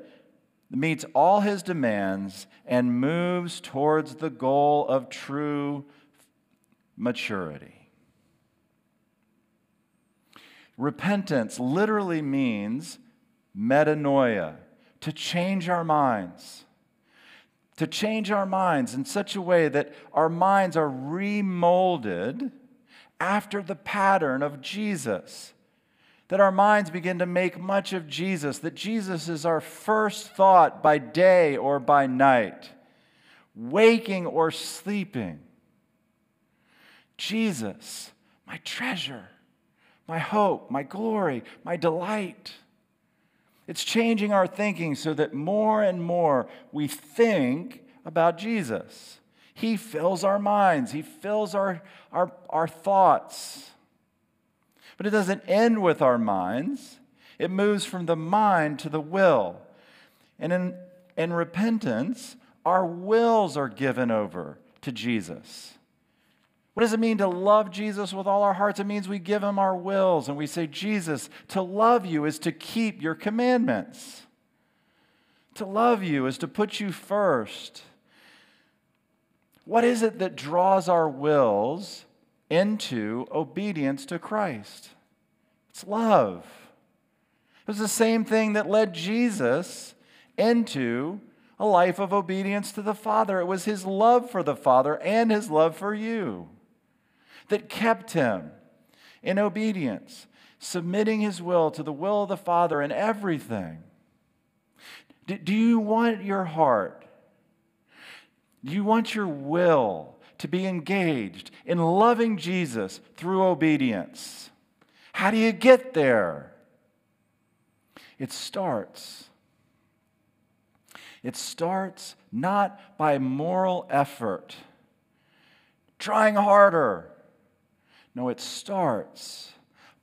meets 0.71 1.05
all 1.17 1.41
his 1.41 1.65
demands, 1.65 2.47
and 2.65 3.01
moves 3.01 3.61
towards 3.61 4.15
the 4.15 4.31
goal 4.31 4.87
of 4.87 5.11
true 5.11 5.85
maturity. 6.97 7.91
Repentance 10.79 11.59
literally 11.59 12.23
means 12.23 13.01
metanoia, 13.59 14.55
to 15.01 15.13
change 15.13 15.69
our 15.69 15.85
minds. 15.85 16.67
To 17.79 17.89
change 17.89 18.31
our 18.31 18.47
minds 18.47 18.95
in 18.95 19.05
such 19.05 19.35
a 19.35 19.43
way 19.43 19.67
that 19.67 19.93
our 20.13 20.29
minds 20.29 20.77
are 20.77 20.89
remolded 20.89 22.53
after 23.19 23.61
the 23.61 23.75
pattern 23.75 24.41
of 24.41 24.61
Jesus 24.61 25.51
that 26.35 26.41
our 26.41 26.51
minds 26.51 26.91
begin 26.91 27.21
to 27.21 27.27
make 27.27 27.61
much 27.61 27.93
of 27.93 28.09
Jesus, 28.09 28.59
that 28.59 28.75
Jesus 28.75 29.29
is 29.29 29.47
our 29.47 29.61
first 29.61 30.35
thought 30.35 30.83
by 30.83 30.99
day 30.99 31.57
or 31.57 31.79
by 31.79 32.09
night, 32.09 32.71
waking 33.55 34.27
or 34.27 34.51
sleeping. 34.51 35.39
Jesus, 37.17 38.11
my 38.49 38.57
treasure, 38.65 39.29
my 40.09 40.19
hope, 40.19 40.73
my 40.73 40.83
glory, 40.83 41.45
my 41.63 41.77
delight. 41.77 42.55
It's 43.69 43.85
changing 43.85 44.33
our 44.33 44.49
thinking 44.49 44.97
so 44.97 45.15
that 45.15 45.35
more 45.35 45.85
and 45.85 46.03
more 46.03 46.49
we 46.73 46.89
think 46.89 47.85
about 48.05 48.39
Jesus. 48.39 49.21
He 49.55 49.77
fills 49.77 50.25
our 50.25 50.41
minds, 50.41 50.91
He 50.91 51.03
fills 51.03 51.55
our, 51.55 51.81
our, 52.11 52.33
our 52.51 52.67
thoughts. 52.67 53.71
But 54.97 55.07
it 55.07 55.11
doesn't 55.11 55.43
end 55.49 55.83
with 55.83 56.03
our 56.03 56.19
minds, 56.19 57.01
it 57.39 57.51
moves 57.51 57.85
from 57.85 58.07
the 58.07 58.17
mind 58.17 58.79
to 58.81 58.89
the 58.89 59.01
will. 59.01 59.61
And 60.39 60.53
in, 60.53 60.75
in 61.17 61.33
repentance, 61.33 62.37
our 62.65 62.85
wills 62.85 63.57
are 63.57 63.69
given 63.69 64.11
over 64.11 64.59
to 64.83 64.93
Jesus. 64.93 65.75
What 66.75 66.83
does 66.83 66.93
it 66.93 67.01
mean 67.01 67.19
to 67.19 67.29
love 67.29 67.71
Jesus 67.71 68.13
with 68.13 68.27
all 68.27 68.43
our 68.43 68.55
hearts? 68.55 68.81
It 68.81 68.87
means 68.87 69.09
we 69.09 69.21
give 69.21 69.45
him 69.45 69.59
our 69.59 69.77
wills 69.77 70.29
and 70.29 70.37
we 70.37 70.47
say, 70.47 70.67
Jesus, 70.67 71.31
to 71.49 71.63
love 71.63 72.05
you 72.05 72.25
is 72.25 72.39
to 72.41 72.53
keep 72.53 73.01
your 73.01 73.15
commandments. 73.15 74.23
To 75.55 75.67
love 75.67 76.03
you 76.03 76.27
is 76.27 76.37
to 76.39 76.49
put 76.49 76.81
you 76.81 76.91
first. 76.91 77.83
What 79.65 79.85
is 79.85 80.03
it 80.03 80.19
that 80.19 80.35
draws 80.35 80.89
our 80.89 81.09
wills 81.09 82.05
into 82.51 83.27
obedience 83.33 84.07
to 84.07 84.19
Christ. 84.19 84.91
It's 85.71 85.87
love. 85.87 86.45
It 87.63 87.69
was 87.69 87.79
the 87.79 87.89
same 87.89 88.25
thing 88.25 88.53
that 88.53 88.69
led 88.69 88.95
Jesus 88.95 89.95
into 90.37 91.21
a 91.59 91.67
life 91.67 91.99
of 91.99 92.13
obedience 92.13 92.73
to 92.73 92.83
the 92.83 92.95
Father. 92.95 93.41
It 93.41 93.47
was 93.47 93.65
his 93.65 93.87
love 93.87 94.31
for 94.31 94.43
the 94.43 94.57
Father 94.57 95.01
and 95.01 95.31
his 95.31 95.51
love 95.51 95.77
for 95.77 95.95
you 95.95 96.49
that 97.49 97.69
kept 97.69 98.13
him 98.13 98.51
in 99.23 99.39
obedience, 99.39 100.27
submitting 100.59 101.21
his 101.21 101.41
will 101.41 101.71
to 101.71 101.83
the 101.83 101.93
will 101.93 102.25
of 102.25 102.29
the 102.29 102.37
Father 102.37 102.83
in 102.83 102.93
everything. 102.93 103.83
Do 105.27 105.55
you 105.55 105.79
want 105.79 106.23
your 106.23 106.45
heart 106.45 107.07
Do 108.63 108.73
You 108.73 108.85
want 108.85 109.15
your 109.15 109.27
will 109.27 110.17
to 110.45 110.49
be 110.49 110.67
engaged 110.67 111.51
in 111.65 111.79
loving 111.79 112.37
Jesus 112.37 113.01
through 113.17 113.43
obedience. 113.43 114.51
How 115.15 115.31
do 115.31 115.39
you 115.39 115.53
get 115.53 115.95
there? 115.95 116.53
It 118.19 118.31
starts. 118.31 119.31
It 121.23 121.35
starts 121.35 122.15
not 122.31 122.99
by 122.99 123.17
moral 123.17 123.87
effort, 123.89 124.55
trying 125.99 126.35
harder. 126.35 127.11
No, 128.15 128.29
it 128.29 128.39
starts 128.39 129.51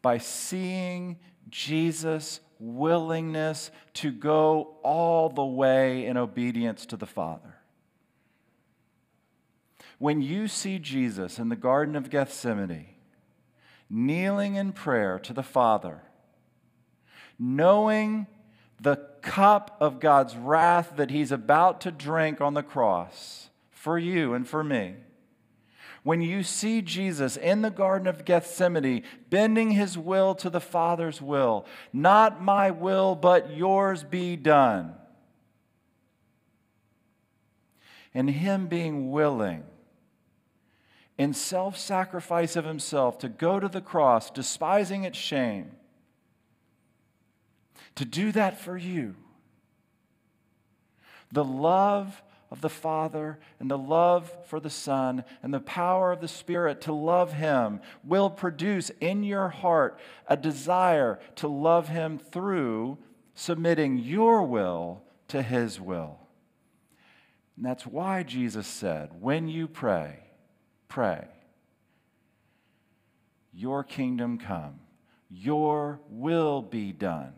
by 0.02 0.18
seeing 0.18 1.20
Jesus' 1.50 2.40
willingness 2.58 3.70
to 3.94 4.10
go 4.10 4.78
all 4.82 5.30
the 5.30 5.46
way 5.46 6.08
in 6.08 6.18
obedience 6.18 6.88
to 6.88 6.98
the 6.98 7.06
Father. 7.06 7.61
When 10.02 10.24
you 10.24 10.48
see 10.48 10.80
Jesus 10.80 11.38
in 11.38 11.50
the 11.50 11.56
Garden 11.56 11.96
of 11.96 12.10
Gethsemane, 12.10 12.88
kneeling 13.88 14.56
in 14.56 14.72
prayer 14.72 15.20
to 15.20 15.32
the 15.32 15.44
Father, 15.44 16.02
knowing 17.38 18.26
the 18.80 18.96
cup 19.22 19.78
of 19.80 20.00
God's 20.00 20.36
wrath 20.36 20.94
that 20.96 21.12
he's 21.12 21.32
about 21.32 21.82
to 21.82 21.92
drink 21.92 22.42
on 22.42 22.56
the 22.56 22.64
cross 22.64 23.52
for 23.70 24.00
you 24.00 24.34
and 24.34 24.48
for 24.48 24.64
me, 24.64 24.96
when 26.02 26.20
you 26.20 26.42
see 26.42 26.82
Jesus 26.82 27.38
in 27.38 27.62
the 27.62 27.70
Garden 27.70 28.08
of 28.08 28.26
Gethsemane 28.26 29.04
bending 29.30 29.70
his 29.70 30.00
will 30.00 30.34
to 30.34 30.50
the 30.50 30.60
Father's 30.60 31.22
will, 31.22 31.64
not 31.94 32.42
my 32.42 32.72
will, 32.72 33.14
but 33.14 33.56
yours 33.56 34.04
be 34.04 34.36
done, 34.36 34.96
and 38.16 38.28
him 38.32 38.66
being 38.66 39.12
willing 39.12 39.64
in 41.22 41.36
self 41.36 41.78
sacrifice 41.78 42.56
of 42.56 42.66
himself 42.66 43.20
to 43.20 43.30
go 43.30 43.60
to 43.60 43.68
the 43.68 43.80
cross, 43.80 44.32
despising 44.32 45.04
its 45.04 45.20
shame, 45.20 45.72
to 47.94 48.04
do 48.04 48.32
that 48.32 48.60
for 48.60 48.76
you. 48.76 49.16
The 51.32 51.44
love 51.44 52.24
of 52.50 52.62
the 52.62 52.70
Father 52.70 53.38
and 53.60 53.70
the 53.70 53.78
love 53.78 54.36
for 54.48 54.60
the 54.60 54.72
Son 54.72 55.24
and 55.44 55.54
the 55.54 55.60
power 55.60 56.12
of 56.12 56.22
the 56.22 56.28
Spirit 56.28 56.82
to 56.82 56.92
love 56.92 57.34
Him 57.34 57.82
will 58.04 58.32
produce 58.32 58.90
in 59.00 59.24
your 59.24 59.50
heart 59.50 60.00
a 60.28 60.36
desire 60.36 61.20
to 61.36 61.48
love 61.48 61.88
Him 61.88 62.18
through 62.18 62.98
submitting 63.36 64.00
your 64.00 64.42
will 64.42 65.04
to 65.28 65.44
His 65.44 65.80
will. 65.80 66.18
And 67.56 67.64
that's 67.64 67.86
why 67.86 68.24
Jesus 68.24 68.66
said, 68.66 69.12
when 69.22 69.48
you 69.48 69.68
pray, 69.68 70.31
pray, 70.92 71.26
Your 73.54 73.82
kingdom 73.84 74.38
come, 74.38 74.82
your 75.30 76.02
will 76.10 76.62
be 76.62 76.92
done 76.92 77.34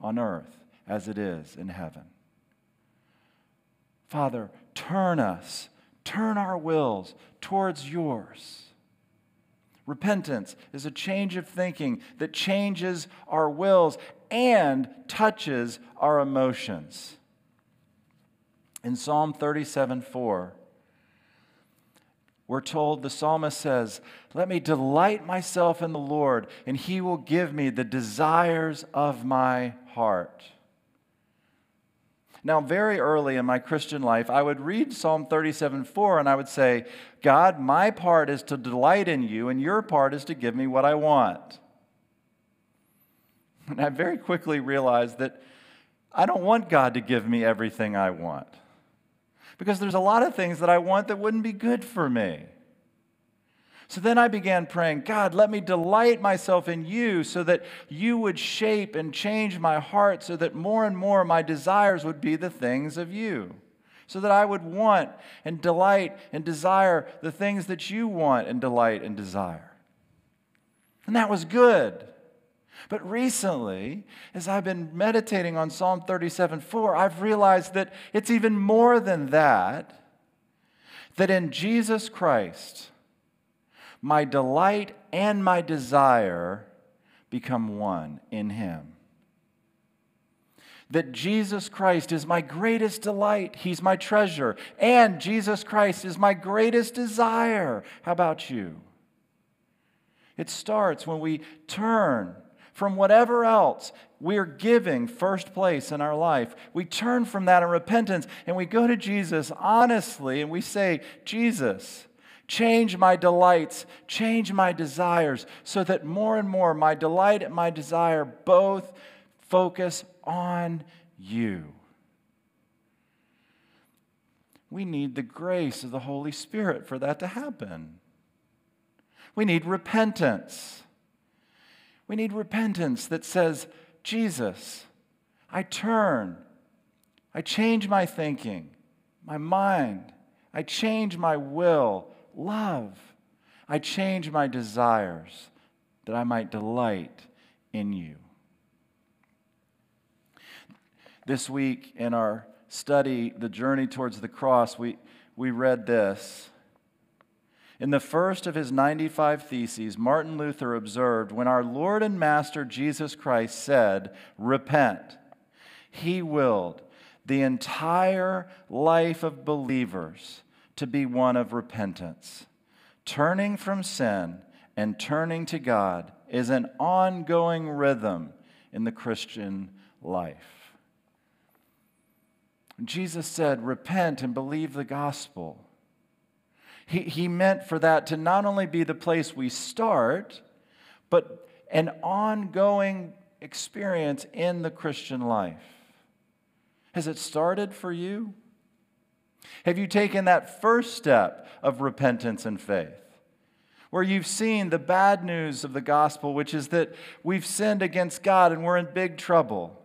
on 0.00 0.18
earth 0.18 0.56
as 0.88 1.06
it 1.06 1.18
is 1.18 1.54
in 1.54 1.68
heaven. 1.68 2.04
Father, 4.08 4.50
turn 4.74 5.20
us, 5.20 5.68
turn 6.02 6.38
our 6.38 6.56
wills 6.56 7.14
towards 7.42 7.90
yours. 7.90 8.62
Repentance 9.84 10.56
is 10.72 10.86
a 10.86 10.90
change 10.90 11.36
of 11.36 11.46
thinking 11.46 12.00
that 12.18 12.32
changes 12.32 13.06
our 13.28 13.50
wills 13.50 13.98
and 14.30 14.88
touches 15.08 15.78
our 15.98 16.20
emotions. 16.20 17.16
In 18.82 18.96
Psalm 18.96 19.34
37 19.34 20.00
4, 20.00 20.54
we're 22.50 22.60
told 22.60 23.02
the 23.04 23.10
psalmist 23.10 23.60
says, 23.60 24.00
Let 24.34 24.48
me 24.48 24.58
delight 24.58 25.24
myself 25.24 25.82
in 25.82 25.92
the 25.92 26.00
Lord, 26.00 26.48
and 26.66 26.76
he 26.76 27.00
will 27.00 27.16
give 27.16 27.54
me 27.54 27.70
the 27.70 27.84
desires 27.84 28.84
of 28.92 29.24
my 29.24 29.74
heart. 29.90 30.42
Now, 32.42 32.60
very 32.60 32.98
early 32.98 33.36
in 33.36 33.46
my 33.46 33.60
Christian 33.60 34.02
life, 34.02 34.28
I 34.28 34.42
would 34.42 34.58
read 34.58 34.92
Psalm 34.92 35.26
37 35.26 35.84
4 35.84 36.18
and 36.18 36.28
I 36.28 36.34
would 36.34 36.48
say, 36.48 36.86
God, 37.22 37.60
my 37.60 37.92
part 37.92 38.28
is 38.28 38.42
to 38.42 38.56
delight 38.56 39.06
in 39.06 39.22
you, 39.22 39.48
and 39.48 39.62
your 39.62 39.80
part 39.80 40.12
is 40.12 40.24
to 40.24 40.34
give 40.34 40.56
me 40.56 40.66
what 40.66 40.84
I 40.84 40.94
want. 40.94 41.60
And 43.68 43.80
I 43.80 43.90
very 43.90 44.18
quickly 44.18 44.58
realized 44.58 45.18
that 45.18 45.40
I 46.12 46.26
don't 46.26 46.42
want 46.42 46.68
God 46.68 46.94
to 46.94 47.00
give 47.00 47.28
me 47.28 47.44
everything 47.44 47.94
I 47.94 48.10
want. 48.10 48.48
Because 49.60 49.78
there's 49.78 49.92
a 49.92 50.00
lot 50.00 50.22
of 50.22 50.34
things 50.34 50.60
that 50.60 50.70
I 50.70 50.78
want 50.78 51.08
that 51.08 51.18
wouldn't 51.18 51.42
be 51.42 51.52
good 51.52 51.84
for 51.84 52.08
me. 52.08 52.46
So 53.88 54.00
then 54.00 54.16
I 54.16 54.26
began 54.26 54.64
praying, 54.64 55.02
God, 55.02 55.34
let 55.34 55.50
me 55.50 55.60
delight 55.60 56.22
myself 56.22 56.66
in 56.66 56.86
you 56.86 57.22
so 57.24 57.42
that 57.42 57.66
you 57.86 58.16
would 58.16 58.38
shape 58.38 58.96
and 58.96 59.12
change 59.12 59.58
my 59.58 59.78
heart 59.78 60.22
so 60.22 60.34
that 60.36 60.54
more 60.54 60.86
and 60.86 60.96
more 60.96 61.26
my 61.26 61.42
desires 61.42 62.06
would 62.06 62.22
be 62.22 62.36
the 62.36 62.48
things 62.48 62.96
of 62.96 63.12
you. 63.12 63.54
So 64.06 64.18
that 64.20 64.30
I 64.30 64.46
would 64.46 64.62
want 64.62 65.10
and 65.44 65.60
delight 65.60 66.16
and 66.32 66.42
desire 66.42 67.06
the 67.20 67.30
things 67.30 67.66
that 67.66 67.90
you 67.90 68.08
want 68.08 68.48
and 68.48 68.62
delight 68.62 69.02
and 69.02 69.14
desire. 69.14 69.72
And 71.06 71.14
that 71.16 71.28
was 71.28 71.44
good. 71.44 72.08
But 72.88 73.08
recently, 73.08 74.04
as 74.34 74.48
I've 74.48 74.64
been 74.64 74.90
meditating 74.96 75.56
on 75.56 75.70
Psalm 75.70 76.02
37 76.02 76.60
4, 76.60 76.96
I've 76.96 77.22
realized 77.22 77.74
that 77.74 77.92
it's 78.12 78.30
even 78.30 78.58
more 78.58 79.00
than 79.00 79.26
that. 79.30 79.96
That 81.16 81.30
in 81.30 81.50
Jesus 81.50 82.08
Christ, 82.08 82.90
my 84.00 84.24
delight 84.24 84.96
and 85.12 85.44
my 85.44 85.60
desire 85.60 86.66
become 87.28 87.78
one 87.78 88.20
in 88.30 88.50
Him. 88.50 88.94
That 90.90 91.12
Jesus 91.12 91.68
Christ 91.68 92.10
is 92.10 92.26
my 92.26 92.40
greatest 92.40 93.02
delight, 93.02 93.56
He's 93.56 93.82
my 93.82 93.96
treasure, 93.96 94.56
and 94.78 95.20
Jesus 95.20 95.62
Christ 95.62 96.04
is 96.04 96.18
my 96.18 96.34
greatest 96.34 96.94
desire. 96.94 97.84
How 98.02 98.12
about 98.12 98.50
you? 98.50 98.80
It 100.36 100.48
starts 100.48 101.06
when 101.06 101.20
we 101.20 101.42
turn 101.66 102.34
from 102.72 102.96
whatever 102.96 103.44
else 103.44 103.92
we're 104.20 104.46
giving 104.46 105.06
first 105.06 105.54
place 105.54 105.92
in 105.92 106.00
our 106.00 106.14
life. 106.14 106.54
We 106.74 106.84
turn 106.84 107.24
from 107.24 107.46
that 107.46 107.62
in 107.62 107.68
repentance 107.68 108.26
and 108.46 108.56
we 108.56 108.66
go 108.66 108.86
to 108.86 108.96
Jesus 108.96 109.50
honestly 109.58 110.42
and 110.42 110.50
we 110.50 110.60
say, 110.60 111.00
Jesus, 111.24 112.06
Change 112.50 112.96
my 112.96 113.14
delights, 113.14 113.86
change 114.08 114.52
my 114.52 114.72
desires, 114.72 115.46
so 115.62 115.84
that 115.84 116.04
more 116.04 116.36
and 116.36 116.48
more 116.48 116.74
my 116.74 116.96
delight 116.96 117.44
and 117.44 117.54
my 117.54 117.70
desire 117.70 118.24
both 118.24 118.92
focus 119.38 120.04
on 120.24 120.82
you. 121.16 121.72
We 124.68 124.84
need 124.84 125.14
the 125.14 125.22
grace 125.22 125.84
of 125.84 125.92
the 125.92 126.00
Holy 126.00 126.32
Spirit 126.32 126.88
for 126.88 126.98
that 126.98 127.20
to 127.20 127.28
happen. 127.28 128.00
We 129.36 129.44
need 129.44 129.64
repentance. 129.64 130.82
We 132.10 132.16
need 132.16 132.32
repentance 132.32 133.06
that 133.06 133.24
says, 133.24 133.68
Jesus, 134.02 134.84
I 135.48 135.62
turn, 135.62 136.38
I 137.32 137.40
change 137.40 137.86
my 137.86 138.04
thinking, 138.04 138.70
my 139.24 139.38
mind, 139.38 140.12
I 140.52 140.64
change 140.64 141.16
my 141.16 141.36
will 141.36 142.08
love. 142.34 142.98
I 143.68 143.78
change 143.78 144.28
my 144.28 144.48
desires 144.48 145.50
that 146.04 146.16
I 146.16 146.24
might 146.24 146.50
delight 146.50 147.26
in 147.72 147.92
you. 147.92 148.16
This 151.28 151.48
week 151.48 151.92
in 151.94 152.12
our 152.12 152.44
study, 152.66 153.32
The 153.38 153.48
Journey 153.48 153.86
Towards 153.86 154.20
the 154.20 154.26
Cross, 154.26 154.80
we, 154.80 154.98
we 155.36 155.52
read 155.52 155.86
this. 155.86 156.50
In 157.80 157.88
the 157.88 157.98
first 157.98 158.46
of 158.46 158.54
his 158.54 158.70
95 158.70 159.48
Theses, 159.48 159.96
Martin 159.96 160.36
Luther 160.36 160.74
observed 160.74 161.32
when 161.32 161.48
our 161.48 161.64
Lord 161.64 162.02
and 162.02 162.20
Master 162.20 162.62
Jesus 162.66 163.16
Christ 163.16 163.58
said, 163.58 164.14
Repent, 164.36 165.16
he 165.90 166.20
willed 166.20 166.82
the 167.24 167.40
entire 167.40 168.48
life 168.68 169.22
of 169.22 169.46
believers 169.46 170.42
to 170.76 170.86
be 170.86 171.06
one 171.06 171.36
of 171.36 171.54
repentance. 171.54 172.46
Turning 173.06 173.56
from 173.56 173.82
sin 173.82 174.42
and 174.76 175.00
turning 175.00 175.46
to 175.46 175.58
God 175.58 176.12
is 176.28 176.50
an 176.50 176.68
ongoing 176.78 177.66
rhythm 177.66 178.34
in 178.74 178.84
the 178.84 178.92
Christian 178.92 179.70
life. 180.02 180.74
Jesus 182.84 183.26
said, 183.26 183.64
Repent 183.64 184.22
and 184.22 184.34
believe 184.34 184.74
the 184.74 184.84
gospel. 184.84 185.66
He, 186.90 187.02
he 187.02 187.28
meant 187.28 187.62
for 187.62 187.78
that 187.78 188.08
to 188.08 188.16
not 188.16 188.44
only 188.44 188.66
be 188.66 188.82
the 188.82 188.96
place 188.96 189.36
we 189.36 189.48
start, 189.48 190.42
but 191.08 191.48
an 191.70 191.90
ongoing 192.02 193.12
experience 193.40 194.26
in 194.32 194.62
the 194.62 194.72
Christian 194.72 195.20
life. 195.20 195.62
Has 196.90 197.06
it 197.06 197.16
started 197.16 197.72
for 197.72 197.92
you? 197.92 198.34
Have 199.64 199.78
you 199.78 199.86
taken 199.86 200.24
that 200.24 200.60
first 200.60 200.96
step 200.96 201.46
of 201.62 201.80
repentance 201.80 202.44
and 202.44 202.60
faith? 202.60 202.88
Where 203.90 204.02
you've 204.02 204.26
seen 204.26 204.70
the 204.70 204.78
bad 204.80 205.24
news 205.24 205.62
of 205.62 205.72
the 205.72 205.80
gospel, 205.80 206.34
which 206.34 206.52
is 206.52 206.68
that 206.68 206.92
we've 207.22 207.46
sinned 207.46 207.82
against 207.82 208.24
God 208.24 208.50
and 208.50 208.64
we're 208.64 208.76
in 208.76 208.88
big 208.92 209.16
trouble. 209.16 209.80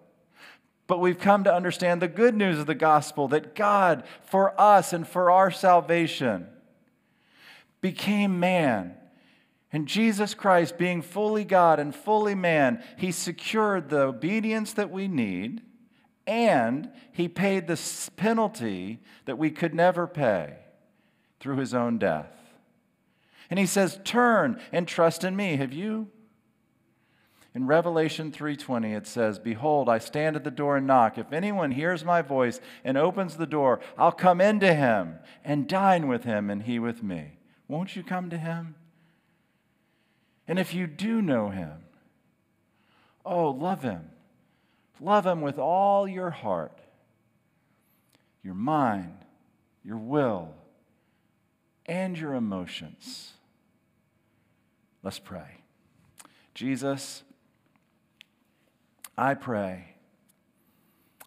But 0.88 1.00
we've 1.00 1.20
come 1.20 1.44
to 1.44 1.54
understand 1.54 2.02
the 2.02 2.08
good 2.08 2.36
news 2.36 2.58
of 2.58 2.66
the 2.66 2.74
gospel 2.74 3.28
that 3.28 3.54
God, 3.54 4.06
for 4.24 4.60
us 4.60 4.92
and 4.92 5.08
for 5.08 5.30
our 5.30 5.52
salvation, 5.52 6.48
became 7.86 8.40
man. 8.40 8.96
And 9.72 9.88
Jesus 9.88 10.34
Christ, 10.34 10.76
being 10.76 11.04
fully 11.04 11.44
God 11.44 11.80
and 11.80 11.94
fully 11.94 12.34
man, 12.34 12.84
he 12.98 13.12
secured 13.12 13.90
the 13.90 14.00
obedience 14.00 14.74
that 14.74 14.90
we 14.90 15.08
need 15.08 15.62
and 16.26 16.90
he 17.12 17.28
paid 17.28 17.68
the 17.68 17.80
penalty 18.16 19.04
that 19.26 19.38
we 19.38 19.52
could 19.52 19.76
never 19.76 20.08
pay 20.08 20.56
through 21.40 21.58
his 21.58 21.76
own 21.76 22.00
death. 22.00 22.32
And 23.52 23.60
he 23.60 23.68
says, 23.68 24.00
"Turn 24.04 24.60
and 24.72 24.88
trust 24.88 25.24
in 25.24 25.36
me." 25.36 25.58
Have 25.58 25.72
you? 25.72 26.10
In 27.54 27.68
Revelation 27.68 28.32
3:20 28.32 28.96
it 28.96 29.06
says, 29.06 29.38
"Behold, 29.38 29.90
I 29.90 30.00
stand 30.00 30.36
at 30.36 30.44
the 30.44 30.50
door 30.50 30.78
and 30.78 30.88
knock. 30.88 31.20
If 31.20 31.32
anyone 31.32 31.70
hears 31.70 32.04
my 32.04 32.24
voice 32.24 32.60
and 32.84 32.98
opens 32.98 33.38
the 33.38 33.46
door, 33.46 33.80
I'll 33.96 34.12
come 34.12 34.42
into 34.42 34.74
him 34.74 35.20
and 35.44 35.70
dine 35.70 36.08
with 36.08 36.24
him 36.24 36.50
and 36.50 36.64
he 36.64 36.80
with 36.80 37.04
me." 37.04 37.38
Won't 37.68 37.96
you 37.96 38.04
come 38.04 38.30
to 38.30 38.38
him? 38.38 38.76
And 40.48 40.60
if 40.60 40.74
you 40.74 40.88
do 40.88 41.22
know 41.22 41.50
him, 41.50 41.74
oh, 43.26 43.50
love 43.50 43.82
him. 43.82 44.10
Love 45.02 45.26
him 45.26 45.42
with 45.42 45.60
all 45.60 46.08
your 46.08 46.30
heart, 46.30 46.80
your 48.44 48.54
mind, 48.54 49.18
your 49.84 49.98
will, 49.98 50.54
and 51.86 52.18
your 52.18 52.34
emotions. 52.34 53.34
Let's 55.04 55.20
pray. 55.20 55.62
Jesus, 56.54 57.24
I 59.18 59.34
pray. 59.34 59.96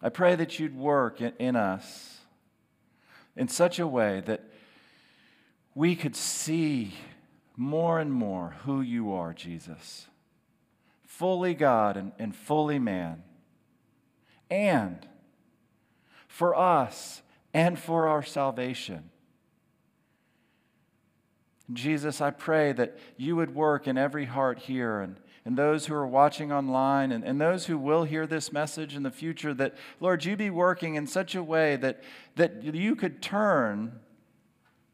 I 0.01 0.09
pray 0.09 0.35
that 0.35 0.59
you'd 0.59 0.75
work 0.75 1.21
in, 1.21 1.55
us 1.55 2.19
in 3.35 3.47
such 3.47 3.79
a 3.79 3.87
way 3.87 4.21
that 4.25 4.48
we 5.79 5.95
could 5.95 6.13
see 6.13 6.93
more 7.55 8.01
and 8.01 8.11
more 8.11 8.57
who 8.65 8.81
you 8.81 9.13
are, 9.13 9.33
Jesus. 9.33 10.07
Fully 11.05 11.53
God 11.53 11.95
and, 11.95 12.11
and 12.19 12.35
fully 12.35 12.79
man. 12.79 13.23
And 14.51 15.07
for 16.27 16.53
us 16.53 17.21
and 17.53 17.79
for 17.79 18.09
our 18.09 18.23
salvation. 18.23 19.09
Jesus, 21.71 22.19
I 22.19 22.31
pray 22.31 22.73
that 22.73 22.99
you 23.15 23.37
would 23.37 23.55
work 23.55 23.87
in 23.87 23.97
every 23.97 24.25
heart 24.25 24.59
here 24.59 24.99
and, 24.99 25.15
and 25.45 25.57
those 25.57 25.85
who 25.85 25.93
are 25.93 26.05
watching 26.05 26.51
online 26.51 27.13
and, 27.13 27.23
and 27.23 27.39
those 27.39 27.67
who 27.67 27.77
will 27.77 28.03
hear 28.03 28.27
this 28.27 28.51
message 28.51 28.97
in 28.97 29.03
the 29.03 29.11
future, 29.11 29.53
that, 29.53 29.75
Lord, 30.01 30.25
you 30.25 30.35
be 30.35 30.49
working 30.49 30.95
in 30.95 31.07
such 31.07 31.35
a 31.35 31.43
way 31.43 31.77
that, 31.77 32.03
that 32.35 32.65
you 32.65 32.97
could 32.97 33.21
turn 33.21 34.01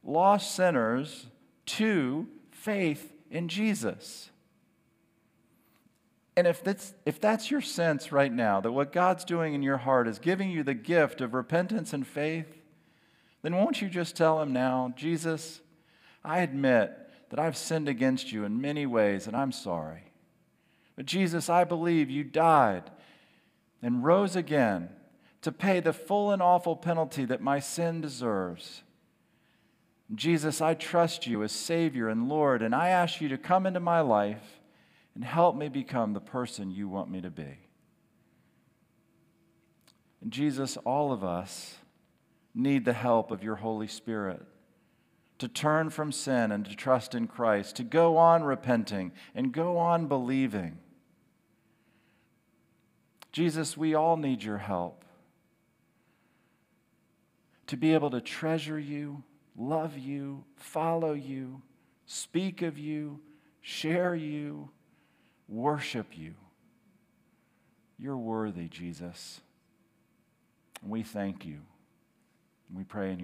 lost 0.06 0.56
sinners 0.56 1.28
to 1.66 2.28
faith 2.52 3.12
in 3.30 3.48
Jesus. 3.48 4.30
And 6.38 6.48
if 6.48 6.64
that's, 6.64 6.94
if 7.06 7.20
that's 7.20 7.50
your 7.50 7.62
sense 7.62 8.12
right 8.12 8.32
now, 8.32 8.60
that 8.62 8.72
what 8.72 8.92
God's 8.92 9.24
doing 9.24 9.54
in 9.54 9.64
your 9.64 9.78
heart 9.78 10.08
is 10.08 10.20
giving 10.20 10.52
you 10.52 10.64
the 10.64 10.74
gift 10.74 11.22
of 11.22 11.34
repentance 11.34 11.94
and 11.94 12.06
faith, 12.06 12.62
then 13.42 13.56
won't 13.56 13.82
you 13.82 13.88
just 13.90 14.16
tell 14.16 14.42
Him 14.42 14.52
now, 14.52 14.94
Jesus, 14.98 15.62
I 16.24 16.40
admit 16.40 16.92
that 17.30 17.40
I've 17.40 17.58
sinned 17.58 17.88
against 17.88 18.32
you 18.32 18.44
in 18.44 18.60
many 18.60 18.86
ways 18.86 19.28
and 19.28 19.36
I'm 19.36 19.52
sorry. 19.52 20.12
But 20.96 21.06
Jesus, 21.06 21.50
I 21.50 21.64
believe 21.64 22.10
you 22.10 22.24
died 22.24 22.92
and 23.82 24.04
rose 24.04 24.36
again 24.36 24.90
to 25.42 25.52
pay 25.52 25.80
the 25.80 25.94
full 25.94 26.32
and 26.32 26.42
awful 26.42 26.76
penalty 26.76 27.26
that 27.26 27.42
my 27.42 27.60
sin 27.60 28.02
deserves. 28.02 28.82
Jesus, 30.14 30.62
I 30.62 30.76
trust 30.76 31.26
you 31.26 31.42
as 31.42 31.52
Savior 31.52 32.10
and 32.10 32.30
Lord, 32.30 32.62
and 32.62 32.76
I 32.76 32.90
ask 32.90 33.22
you 33.22 33.30
to 33.30 33.38
come 33.38 33.66
into 33.66 33.80
my 33.80 34.02
life 34.02 34.60
and 35.16 35.24
help 35.24 35.56
me 35.56 35.68
become 35.68 36.14
the 36.14 36.20
person 36.20 36.70
you 36.70 36.88
want 36.88 37.10
me 37.10 37.22
to 37.22 37.32
be. 37.32 37.58
And 40.22 40.32
Jesus, 40.32 40.78
all 40.78 41.12
of 41.12 41.24
us 41.24 41.78
need 42.54 42.86
the 42.86 42.94
help 42.94 43.32
of 43.32 43.44
your 43.44 43.56
Holy 43.56 43.88
Spirit 43.88 44.46
to 45.40 45.48
turn 45.48 45.90
from 45.90 46.12
sin 46.12 46.52
and 46.52 46.66
to 46.66 46.76
trust 46.76 47.14
in 47.14 47.28
Christ, 47.28 47.76
to 47.76 47.84
go 47.84 48.18
on 48.18 48.44
repenting 48.44 49.12
and 49.34 49.52
go 49.52 49.78
on 49.78 50.08
believing. 50.08 50.78
Jesus, 53.32 53.76
we 53.76 53.94
all 53.94 54.16
need 54.16 54.44
your 54.44 54.60
help 54.60 55.04
to 57.68 57.76
be 57.76 57.94
able 57.94 58.12
to 58.12 58.22
treasure 58.22 58.80
you, 58.80 59.24
love 59.58 59.98
you, 59.98 60.44
follow 60.56 61.14
you, 61.14 61.62
speak 62.06 62.62
of 62.62 62.78
you, 62.78 63.20
share 63.62 64.16
you, 64.16 64.70
worship 65.48 66.18
you. 66.18 66.34
You're 67.98 68.18
worthy, 68.18 68.68
Jesus. 68.68 69.42
We 70.86 71.04
thank 71.04 71.46
you. 71.46 71.60
We 72.74 72.84
pray 72.84 73.12
in 73.12 73.20
your 73.20 73.24